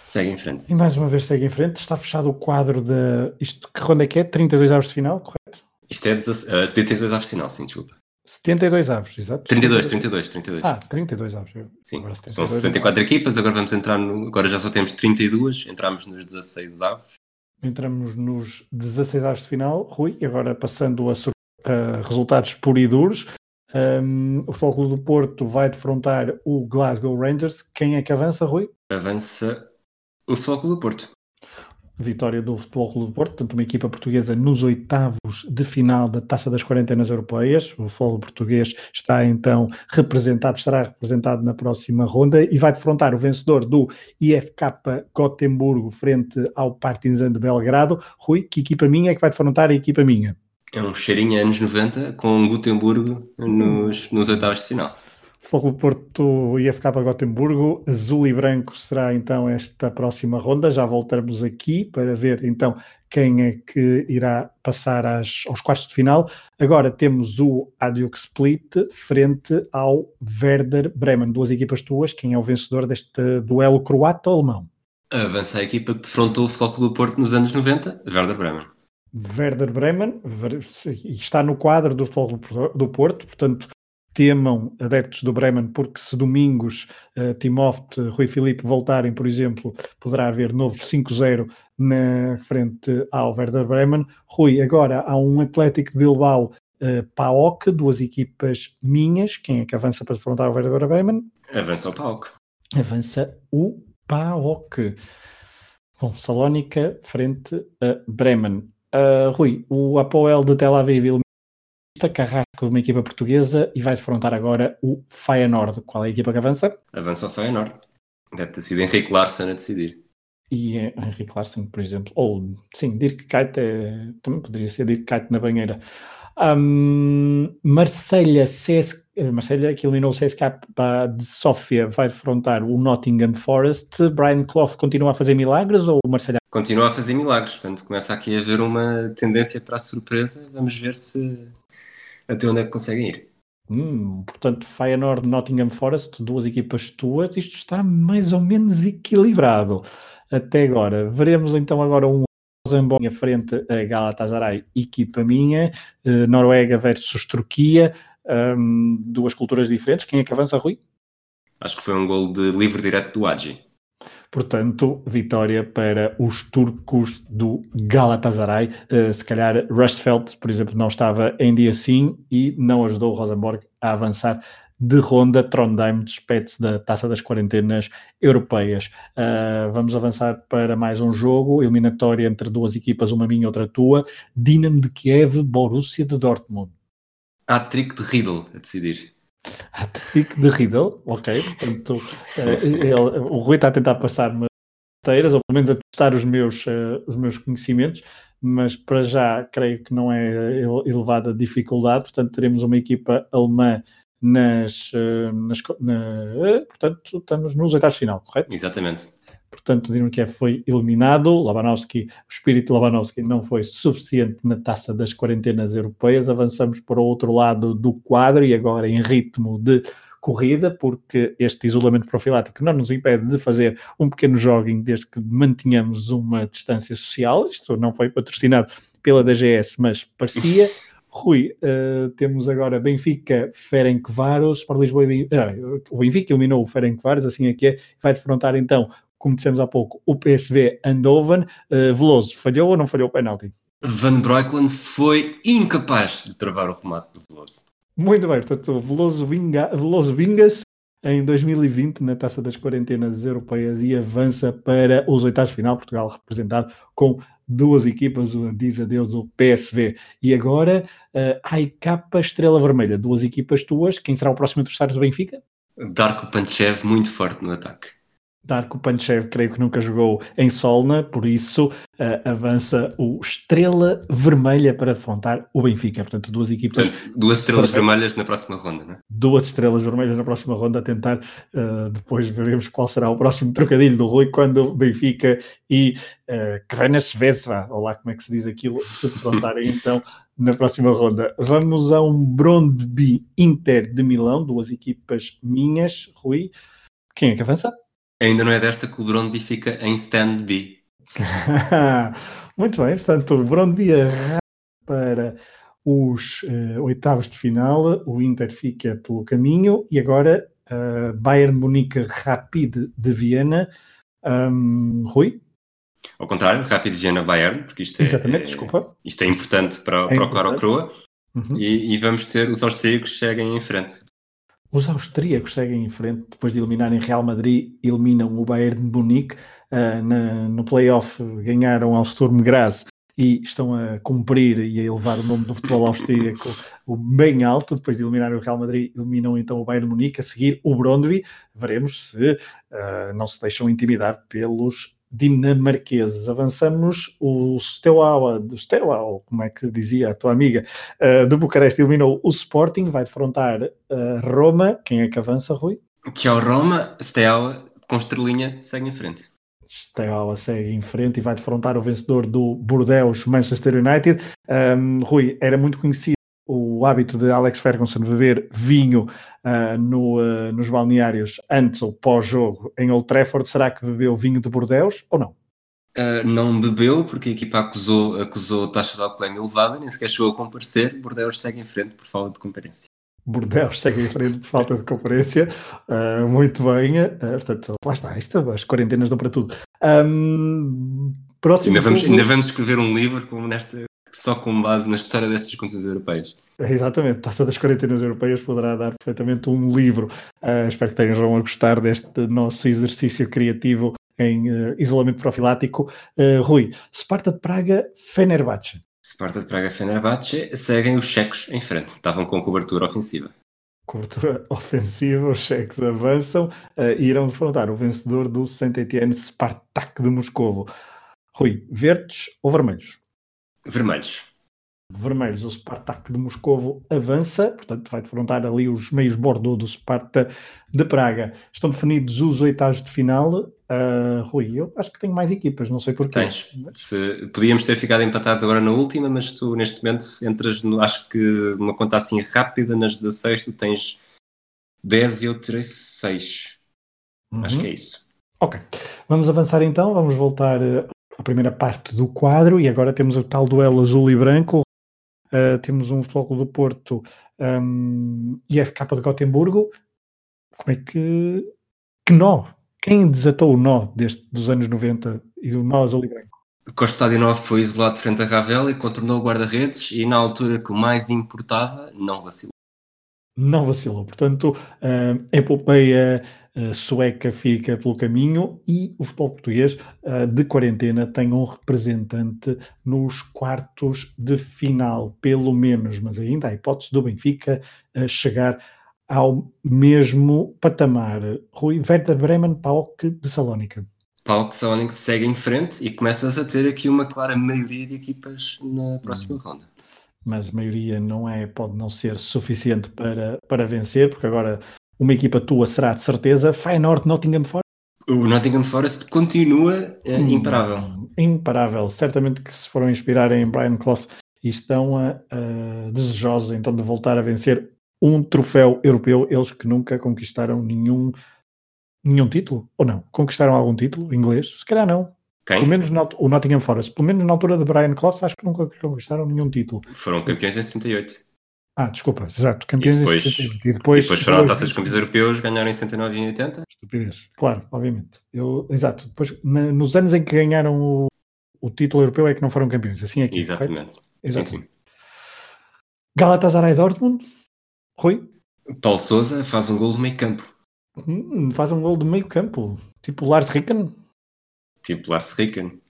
[0.04, 0.66] segue em frente.
[0.70, 1.78] E mais uma vez segue em frente.
[1.78, 3.34] Está fechado o quadro de.
[3.40, 4.24] Isto que ronda é que é?
[4.24, 5.64] 32 aves de final, correto?
[5.90, 7.96] Isto é uh, 72 aves de final, sim, desculpa.
[8.26, 9.44] 72 aves, exato.
[9.44, 10.64] 32, 32, 32.
[10.64, 11.54] Ah, 32 aves.
[11.82, 14.28] Sim, são 64 equipas, agora vamos entrar no.
[14.28, 17.14] Agora já só temos 32, entramos nos 16 aves.
[17.62, 21.14] Entramos nos 16 aves de final, Rui, e agora passando a,
[21.66, 23.28] a resultados puros e duros.
[23.76, 27.62] Um, o Foco do Porto vai defrontar o Glasgow Rangers.
[27.62, 28.70] Quem é que avança, Rui?
[28.92, 29.68] Avança
[30.28, 31.12] o Foco do Porto.
[31.98, 35.18] Vitória do Futebol Clube do Porto, portanto, uma equipa portuguesa nos oitavos
[35.50, 37.74] de final da Taça das Quarentenas Europeias.
[37.78, 43.18] O futebol português está então representado, estará representado na próxima ronda e vai defrontar o
[43.18, 43.90] vencedor do
[44.20, 44.64] IFK
[45.14, 48.00] Gotemburgo frente ao Partizan de Belgrado.
[48.18, 50.36] Rui, que equipa minha é que vai defrontar a equipa minha?
[50.74, 54.98] É um cheirinho anos 90 com Gutemburgo nos, nos oitavos de final.
[55.44, 60.72] Futebol Porto ia ficar para Gotemburgo, azul e branco será então esta próxima ronda.
[60.72, 62.78] Já voltaremos aqui para ver então
[63.10, 66.30] quem é que irá passar às, aos quartos de final.
[66.58, 70.10] Agora temos o Adiuk Split frente ao
[70.42, 72.14] Werder Bremen, duas equipas tuas.
[72.14, 74.68] Quem é o vencedor deste duelo croato-alemão?
[75.12, 78.66] Avança a equipa que defrontou o Futebol do Porto nos anos 90, Werder Bremen.
[79.38, 80.22] Werder Bremen
[81.06, 83.68] está no quadro do Futebol do Porto, portanto
[84.14, 86.88] temam adeptos do Bremen, porque se domingos
[87.18, 93.66] uh, Timóteo, Rui Filipe voltarem, por exemplo, poderá haver novos 5-0 na frente ao Werder
[93.66, 94.06] Bremen.
[94.28, 99.38] Rui, agora há um Atlético de Bilbao uh, PAOK, duas equipas minhas.
[99.38, 101.24] Quem é que avança para defrontar o Werder Bremen?
[101.52, 102.32] Avança o PAOK.
[102.76, 104.96] Avança o PAOK.
[106.00, 108.70] Bom, Salónica frente a Bremen.
[108.94, 111.23] Uh, Rui, o Apoel de Tel Aviv
[112.10, 115.82] Carrasco, uma equipa portuguesa, e vai defrontar agora o Feyenoord.
[115.82, 116.78] Qual é a equipa que avança?
[116.94, 117.74] Avança o Feyenoord.
[118.36, 120.04] Deve ter sido Henrique Larsen a decidir.
[120.52, 122.12] E é Henrique Larsen, por exemplo.
[122.16, 125.80] Ou, sim, Dirk Kuyt é, também poderia ser Dirk Kuyt na banheira.
[126.38, 130.60] Um, Marselha, CS, Marselha, que eliminou o CSKA
[131.16, 134.10] de Sofia, vai defrontar o Nottingham Forest.
[134.10, 136.40] Brian Clough continua a fazer milagres ou o Marselha?
[136.50, 140.48] Continua a fazer milagres, portanto começa aqui a haver uma tendência para a surpresa.
[140.54, 141.48] Vamos ver se
[142.28, 143.30] até onde é que conseguem ir.
[143.70, 149.84] Hum, portanto, Feyenoord, Nottingham Forest, duas equipas tuas, isto está mais ou menos equilibrado
[150.30, 151.10] até agora.
[151.10, 152.24] Veremos então agora um
[152.68, 155.72] Rosenborg frente a Galatasaray, equipa minha,
[156.06, 157.94] uh, Noruega versus Turquia,
[158.58, 160.06] um, duas culturas diferentes.
[160.06, 160.80] Quem é que avança, Rui?
[161.60, 163.62] Acho que foi um gol de livre direto do Agi.
[164.34, 168.72] Portanto, vitória para os turcos do Galatasaray.
[168.92, 173.16] Uh, se calhar Rustfeld, por exemplo, não estava em dia sim e não ajudou o
[173.16, 174.44] Rosenborg a avançar
[174.80, 175.44] de ronda.
[175.44, 178.90] Trondheim despede-se da taça das quarentenas europeias.
[179.16, 183.68] Uh, vamos avançar para mais um jogo, eliminatória entre duas equipas, uma minha e outra
[183.68, 184.04] tua.
[184.36, 186.72] Dinamo de Kiev, Borussia de Dortmund.
[187.46, 189.13] Há trick de Riddle a decidir.
[189.72, 194.46] Atlético de Riddle, ok, portanto uh, ele, o Rui está a tentar passar-me
[195.06, 198.02] ou pelo menos a testar os meus, uh, os meus conhecimentos,
[198.42, 203.84] mas para já creio que não é elevada dificuldade, portanto teremos uma equipa alemã
[204.22, 208.54] nas, uh, nas na, portanto estamos nos oitavos final, correto?
[208.54, 209.08] Exatamente
[209.54, 211.42] portanto, o Dinamo Kiev foi eliminado.
[211.42, 216.30] Labanovski, o espírito Labanovski não foi suficiente na taça das quarentenas europeias.
[216.30, 219.84] Avançamos para o outro lado do quadro e agora em ritmo de
[220.20, 225.20] corrida, porque este isolamento profilático não nos impede de fazer um pequeno jogging desde que
[225.20, 227.48] mantenhamos uma distância social.
[227.48, 230.70] Isto não foi patrocinado pela DGS, mas parecia.
[231.16, 237.24] Rui, uh, temos agora Benfica, Ferencváros, para Lisboa e uh, o Benfica eliminou o Ferencváros,
[237.24, 238.90] assim é que é, vai defrontar então
[239.24, 241.46] como dissemos há pouco, o PSV Eindhoven.
[241.72, 243.50] Uh, Veloso, falhou ou não falhou o penalti?
[243.82, 247.62] Van Breukelen foi incapaz de travar o remate do Veloso.
[247.96, 250.60] Muito bem, portanto, Veloso, vinga, Veloso vingas
[251.02, 256.10] em 2020 na Taça das Quarentenas Europeias e avança para os oitavos de final, Portugal
[256.10, 257.18] representado com
[257.48, 259.96] duas equipas, diz adeus o PSV.
[260.22, 260.84] E agora,
[261.16, 265.42] uh, a IK Estrela Vermelha, duas equipas tuas, quem será o próximo adversário do Benfica?
[265.78, 268.03] Darko Panchev muito forte no ataque.
[268.46, 271.72] Darko Panchev creio que nunca jogou em Solna, por isso uh,
[272.30, 276.04] avança o Estrela Vermelha para defrontar o Benfica.
[276.04, 276.90] Portanto, duas equipas.
[276.90, 278.98] Portanto, duas estrelas vermelhas na próxima ronda, não é?
[279.10, 281.20] Duas estrelas vermelhas na próxima ronda a tentar.
[281.54, 285.40] Uh, depois veremos qual será o próximo trocadilho do Rui quando o Benfica
[285.70, 285.98] e
[286.30, 290.04] uh, Vezva, ou lá como é que se diz aquilo, se defrontarem então
[290.38, 291.34] na próxima ronda.
[291.38, 296.52] Vamos a um Brondby Inter de Milão, duas equipas minhas, Rui.
[297.16, 297.72] Quem é que avança?
[298.22, 300.80] Ainda não é desta que o Brondby fica em stand B.
[302.58, 303.90] Muito bem, portanto, o Brondby
[304.86, 305.36] para
[305.86, 312.06] os uh, oitavos de final, o Inter fica pelo caminho e agora uh, Bayern Munique
[312.08, 313.70] Rapid de Viena.
[314.24, 315.42] Um, Rui?
[316.18, 318.96] Ao contrário, Rapid Viena Bayern, porque isto é, Exatamente, é, desculpa.
[319.04, 320.94] Isto é importante para, é para o Coro Croa.
[321.36, 321.58] Uhum.
[321.58, 324.00] E, e, vamos ter os austríacos cheguem em frente.
[324.74, 329.36] Os austríacos seguem em frente, depois de eliminarem Real Madrid, eliminam o Bayern de Munique.
[329.72, 332.84] Uh, na, no playoff ganharam ao Sturm Graz
[333.16, 336.50] e estão a cumprir e a elevar o nome do futebol austríaco
[336.88, 337.76] bem alto.
[337.76, 340.22] Depois de eliminar o Real Madrid, eliminam então o Bayern Munique.
[340.22, 341.24] A seguir, o Brondby.
[341.54, 346.28] Veremos se uh, não se deixam intimidar pelos dinamarqueses.
[346.28, 350.66] Avançamos o Steaua, do Steaua, como é que dizia a tua amiga,
[351.00, 353.70] uh, do Bucareste eliminou o Sporting, vai defrontar uh,
[354.24, 354.80] Roma.
[354.84, 355.80] Quem é que avança, Rui?
[356.14, 356.96] Tchau, Roma.
[357.02, 359.32] Steaua, com estrelinha, segue em frente.
[359.70, 364.22] Steaua segue em frente e vai defrontar o vencedor do Bordeaux, Manchester United.
[364.50, 366.14] Um, Rui, era muito conhecido
[366.46, 369.08] o hábito de Alex Ferguson beber vinho
[369.44, 374.42] uh, no, uh, nos balneários antes ou pós-jogo em Old Trafford, será que bebeu vinho
[374.42, 375.36] de Bordeaux ou não?
[375.96, 380.32] Uh, não bebeu porque a equipa acusou, acusou taxa de alcoolemia elevada, nem sequer chegou
[380.32, 381.00] a comparecer.
[381.00, 382.88] Bordeaux segue em frente por falta de comparência.
[383.26, 385.48] Bordeaux segue em frente por falta de conferência.
[385.88, 387.00] Uh, muito bem.
[387.00, 388.18] Uh, portanto, lá está.
[388.18, 389.56] Isto, as quarentenas dão para tudo.
[389.82, 394.96] Um, próximo ainda, vamos, ainda vamos escrever um livro como nesta, só com base na
[394.96, 396.36] história destas competições europeias.
[396.60, 400.08] Exatamente, Taça das Quarentenas Europeias poderá dar perfeitamente um livro.
[400.42, 405.92] Uh, espero que tenham a gostar deste nosso exercício criativo em uh, isolamento profilático.
[406.18, 408.82] Uh, Rui, Sparta de Praga, Fenerbahçe.
[409.06, 413.30] Sparta de Praga Fenerbahçe seguem os checos em frente, estavam com cobertura ofensiva.
[413.86, 416.50] Cobertura ofensiva, os cheques avançam
[416.98, 420.68] e irão defrontar o vencedor do Saint-Étienne Spartak de Moscovo.
[421.36, 423.03] Rui, verdes ou vermelhos?
[423.66, 424.34] Vermelhos.
[424.92, 430.30] Vermelhos, o Spartak de Moscovo avança, portanto vai defrontar ali os meios Bordeaux do Sparta
[430.72, 431.34] de Praga.
[431.52, 433.34] Estão definidos os oitavos de final.
[433.34, 436.20] Uh, Rui, eu acho que tenho mais equipas, não sei porquê.
[436.20, 436.50] Tens.
[436.76, 441.10] Se, podíamos ter ficado empatados agora na última, mas tu neste momento entras, no, acho
[441.10, 444.00] que uma conta assim rápida, nas 16 tu tens
[444.84, 446.58] 10 e eu terei 6.
[447.32, 447.46] Uhum.
[447.46, 448.06] Acho que é isso.
[448.40, 448.60] Ok,
[449.08, 450.60] vamos avançar então, vamos voltar
[451.18, 454.62] a primeira parte do quadro e agora temos o tal duelo azul e branco.
[455.28, 457.04] Uh, temos um Futebol do Porto
[457.40, 459.70] um, e FK de Gotemburgo.
[460.58, 461.44] Como é que.
[462.06, 462.46] Que nó!
[462.82, 466.38] Quem desatou o nó deste, dos anos 90 e do nó azul e branco?
[466.76, 470.76] Kostadinov foi isolado frente a Ravel e contornou o guarda-redes e na altura que o
[470.76, 472.52] mais importava, não vacilou.
[473.36, 474.06] Não vacilou.
[474.06, 476.24] Portanto, uh, epopeia
[476.74, 483.22] sueca fica pelo caminho e o futebol português uh, de quarentena tem um representante nos
[483.22, 487.62] quartos de final, pelo menos, mas ainda há hipótese do Benfica
[487.98, 488.60] uh, chegar
[489.10, 491.22] ao mesmo patamar.
[491.52, 493.86] Rui Werder Bremen, PAOK de Salónica.
[494.24, 498.60] PAOK Salónica segue em frente e começas a ter aqui uma clara maioria de equipas
[498.62, 499.40] na próxima hum.
[499.40, 499.74] ronda
[500.26, 504.60] mas a maioria não é, pode não ser suficiente para, para vencer, porque agora
[505.04, 507.64] uma equipa tua será de certeza Feyenoord Nottingham Forest.
[508.08, 511.10] O Nottingham Forest continua uh, imparável.
[511.18, 511.90] imparável.
[511.90, 514.08] Certamente que se foram inspirar em Brian Clough
[514.42, 517.70] e estão uh, uh, desejosos então de voltar a vencer
[518.02, 521.12] um troféu europeu, eles que nunca conquistaram nenhum,
[522.04, 523.04] nenhum título, ou não?
[523.12, 524.60] Conquistaram algum título inglês?
[524.60, 525.12] Se calhar não.
[525.46, 525.58] Quem?
[525.58, 528.46] Pelo menos na, o Nottingham Forest, pelo menos na altura de Brian Clough, acho que
[528.46, 529.82] nunca conquistaram nenhum título.
[529.94, 531.33] Foram campeões em 68.
[531.76, 533.68] Ah, desculpa, exato, campeões e depois, em 78.
[533.68, 536.28] E depois, e depois foram a taça dos campeões europeus, ganharam em 79 e em
[536.28, 536.64] 80.
[536.70, 538.20] Estupidez, claro, obviamente.
[538.32, 541.08] Eu, exato, depois na, nos anos em que ganharam o,
[541.60, 543.96] o, título europeu é que não foram campeões, assim é que Exatamente.
[544.22, 544.50] Exato.
[544.50, 544.68] Sim, sim.
[546.16, 547.26] Galatasaray Dortmund,
[547.98, 548.30] Rui?
[548.80, 550.48] Paulo Souza faz um gol do meio campo.
[551.08, 553.96] Hum, faz um gol do meio campo, tipo Lars Ricken?
[554.84, 555.82] Tipo Lars Ricken.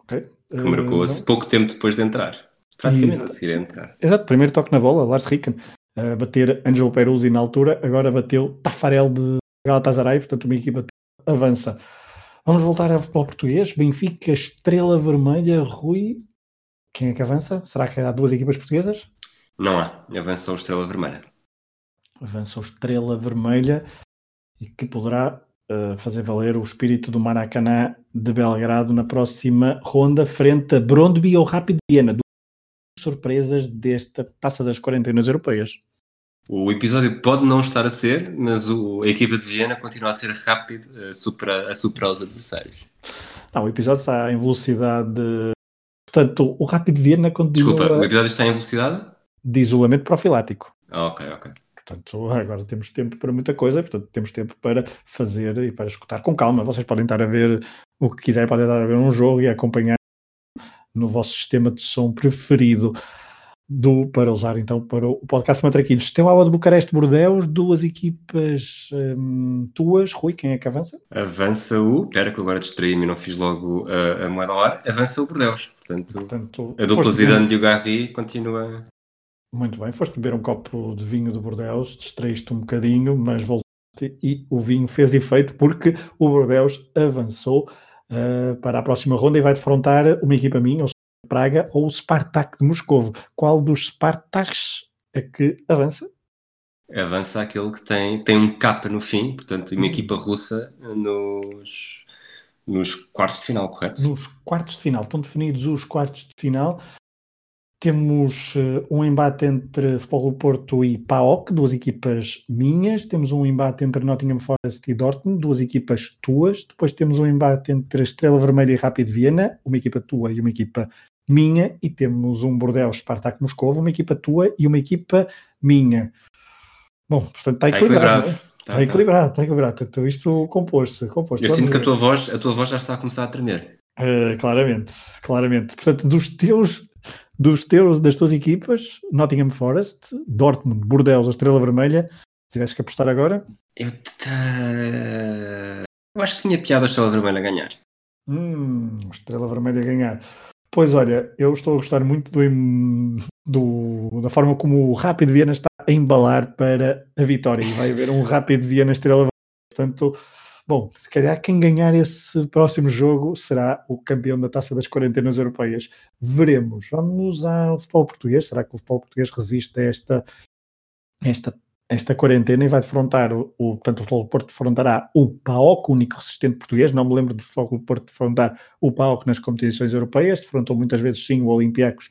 [0.00, 0.28] Ok.
[0.48, 2.47] Que marcou uh, pouco tempo depois de entrar.
[2.80, 3.96] Praticamente a seguir a entrar.
[4.00, 5.56] Exato, primeiro toque na bola, Lars Ricken.
[5.96, 10.86] A bater Angelo Peruzzi na altura, agora bateu Tafarel de Galatasaray, portanto uma equipa
[11.26, 11.78] avança.
[12.46, 13.74] Vamos voltar ao futebol português.
[13.74, 16.16] Benfica, Estrela Vermelha, Rui.
[16.94, 17.62] Quem é que avança?
[17.64, 19.10] Será que há duas equipas portuguesas?
[19.58, 20.06] Não há.
[20.16, 21.22] Avança o Estrela Vermelha.
[22.20, 23.84] Avança o Estrela Vermelha
[24.60, 30.24] e que poderá uh, fazer valer o espírito do Maracanã de Belgrado na próxima ronda,
[30.24, 32.20] frente a Brondby ou Rápido Viena, do
[32.98, 35.80] surpresas desta taça das quarentenas europeias.
[36.48, 40.12] O episódio pode não estar a ser, mas o, a equipa de Viena continua a
[40.12, 42.86] ser rápido a superar, a superar os adversários.
[43.54, 45.12] Não, o episódio está em velocidade.
[45.12, 45.52] De...
[46.10, 47.74] Portanto, o Rápido Viena continua.
[47.74, 49.06] Desculpa, o episódio está em velocidade?
[49.44, 50.72] De isolamento profilático.
[50.90, 51.52] Ah, ok, ok.
[51.74, 56.22] Portanto, agora temos tempo para muita coisa, portanto, temos tempo para fazer e para escutar
[56.22, 56.64] com calma.
[56.64, 57.60] Vocês podem estar a ver
[58.00, 59.97] o que quiserem, podem estar a ver um jogo e acompanhar
[60.94, 62.92] no vosso sistema de som preferido.
[63.68, 66.06] do, para usar então para o podcast Matraquilhos.
[66.06, 70.12] Steaua de Bucareste Bordeus, duas equipas hum, tuas.
[70.12, 70.98] Rui, quem é que avança?
[71.10, 72.04] Avança o.
[72.04, 74.82] Espera que agora distraí-me e não fiz logo a, a moeda ao ar.
[74.86, 75.72] Avança o Bordeus.
[75.86, 78.86] Portanto, Portanto a dupla Zidane e o Garri continua.
[79.54, 83.66] Muito bem, foste beber um copo de vinho do Bordeus, distraíste um bocadinho, mas voltaste
[84.22, 87.68] e o vinho fez efeito porque o Bordeus avançou
[88.10, 90.88] uh, para a próxima ronda e vai defrontar uma equipa minha, o
[91.28, 93.12] Praga ou o Spartak de Moscovo.
[93.36, 96.10] Qual dos Spartaks é que avança?
[96.94, 99.86] Avança aquele que tem, tem um capa no fim, portanto, uma hum.
[99.86, 102.06] equipa russa nos,
[102.66, 104.02] nos quartos de final, correto?
[104.02, 105.02] Nos quartos de final.
[105.02, 106.80] Estão definidos os quartos de final.
[107.80, 113.04] Temos uh, um embate entre Futebol do Porto e PAOK, duas equipas minhas.
[113.04, 116.64] Temos um embate entre Nottingham Forest e Dortmund, duas equipas tuas.
[116.64, 120.50] Depois temos um embate entre Estrela Vermelha e Rapid Viena, uma equipa tua e uma
[120.50, 120.88] equipa
[121.28, 121.76] minha.
[121.80, 125.28] E temos um Bordeaux Spartak Moscou, uma equipa tua e uma equipa
[125.62, 126.12] minha.
[127.08, 128.26] Bom, portanto está equilibrado.
[128.26, 130.08] Está, está, está equilibrado, está equilibrado.
[130.08, 131.06] Isto compôs-se.
[131.06, 133.28] Compôs Eu sinto que a tua, voz, a tua voz já está a começar a
[133.28, 133.78] tremer.
[134.00, 135.76] Uh, claramente, claramente.
[135.76, 136.87] Portanto, dos teus
[137.38, 142.80] dos teus, das tuas equipas, Nottingham Forest, Dortmund, Bordeaux, a Estrela Vermelha, se tivesse que
[142.80, 143.46] apostar agora?
[143.76, 143.88] Eu,
[146.16, 147.68] eu acho que tinha piada a Estrela Vermelha a ganhar.
[148.26, 150.22] Hum, Estrela Vermelha a ganhar.
[150.70, 152.40] Pois olha, eu estou a gostar muito do,
[153.46, 157.90] do, da forma como o Rápido Viena está a embalar para a vitória e vai
[157.90, 159.32] haver um Rápido Viena Estrela Vermelha.
[159.70, 160.18] Portanto,
[160.68, 165.38] Bom, se calhar quem ganhar esse próximo jogo será o campeão da taça das quarentenas
[165.38, 165.88] europeias.
[166.20, 166.90] Veremos.
[166.90, 168.48] Vamos ao futebol português.
[168.48, 170.24] Será que o futebol português resiste a esta,
[171.24, 171.58] esta,
[171.88, 175.88] esta quarentena e vai defrontar o, o portanto, o futebol do Porto defrontará o PAOC,
[175.88, 176.92] o único resistente português.
[176.92, 180.42] Não me lembro do futebol do Porto defrontar o PAOC nas competições europeias.
[180.42, 182.10] Defrontou muitas vezes sim o Olympiacos,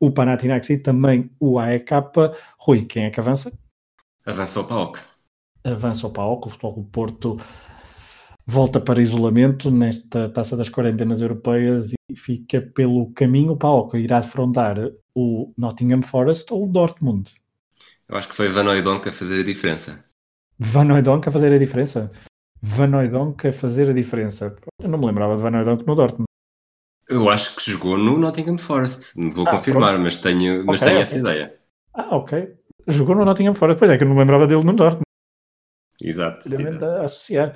[0.00, 1.90] o Panathinaikos e também o AEK.
[2.58, 3.56] Rui, quem é que avança?
[4.26, 4.98] Avança o PAOC.
[5.62, 7.36] Avança o PAOC, o futebol do Porto
[8.46, 13.98] volta para isolamento nesta taça das quarentenas europeias e fica pelo caminho para o que
[13.98, 14.76] irá afrontar
[15.14, 17.30] o Nottingham Forest ou o Dortmund.
[18.08, 20.04] Eu acho que foi Van Oydonk a fazer a diferença.
[20.58, 22.10] Van Oydonk a fazer a diferença?
[22.60, 24.54] Van Oydonk a fazer a diferença.
[24.80, 26.26] Eu não me lembrava de Van Oydonk no Dortmund.
[27.08, 29.14] Eu acho que jogou no Nottingham Forest.
[29.34, 30.04] Vou ah, confirmar, pronto.
[30.04, 31.02] mas tenho, mas okay, tenho okay.
[31.02, 31.60] essa ideia.
[31.92, 32.54] Ah, ok.
[32.88, 33.78] Jogou no Nottingham Forest.
[33.78, 35.04] Pois é, que eu não me lembrava dele no Dortmund.
[36.00, 36.48] Exato.
[36.48, 36.84] exato.
[36.84, 37.52] A associar.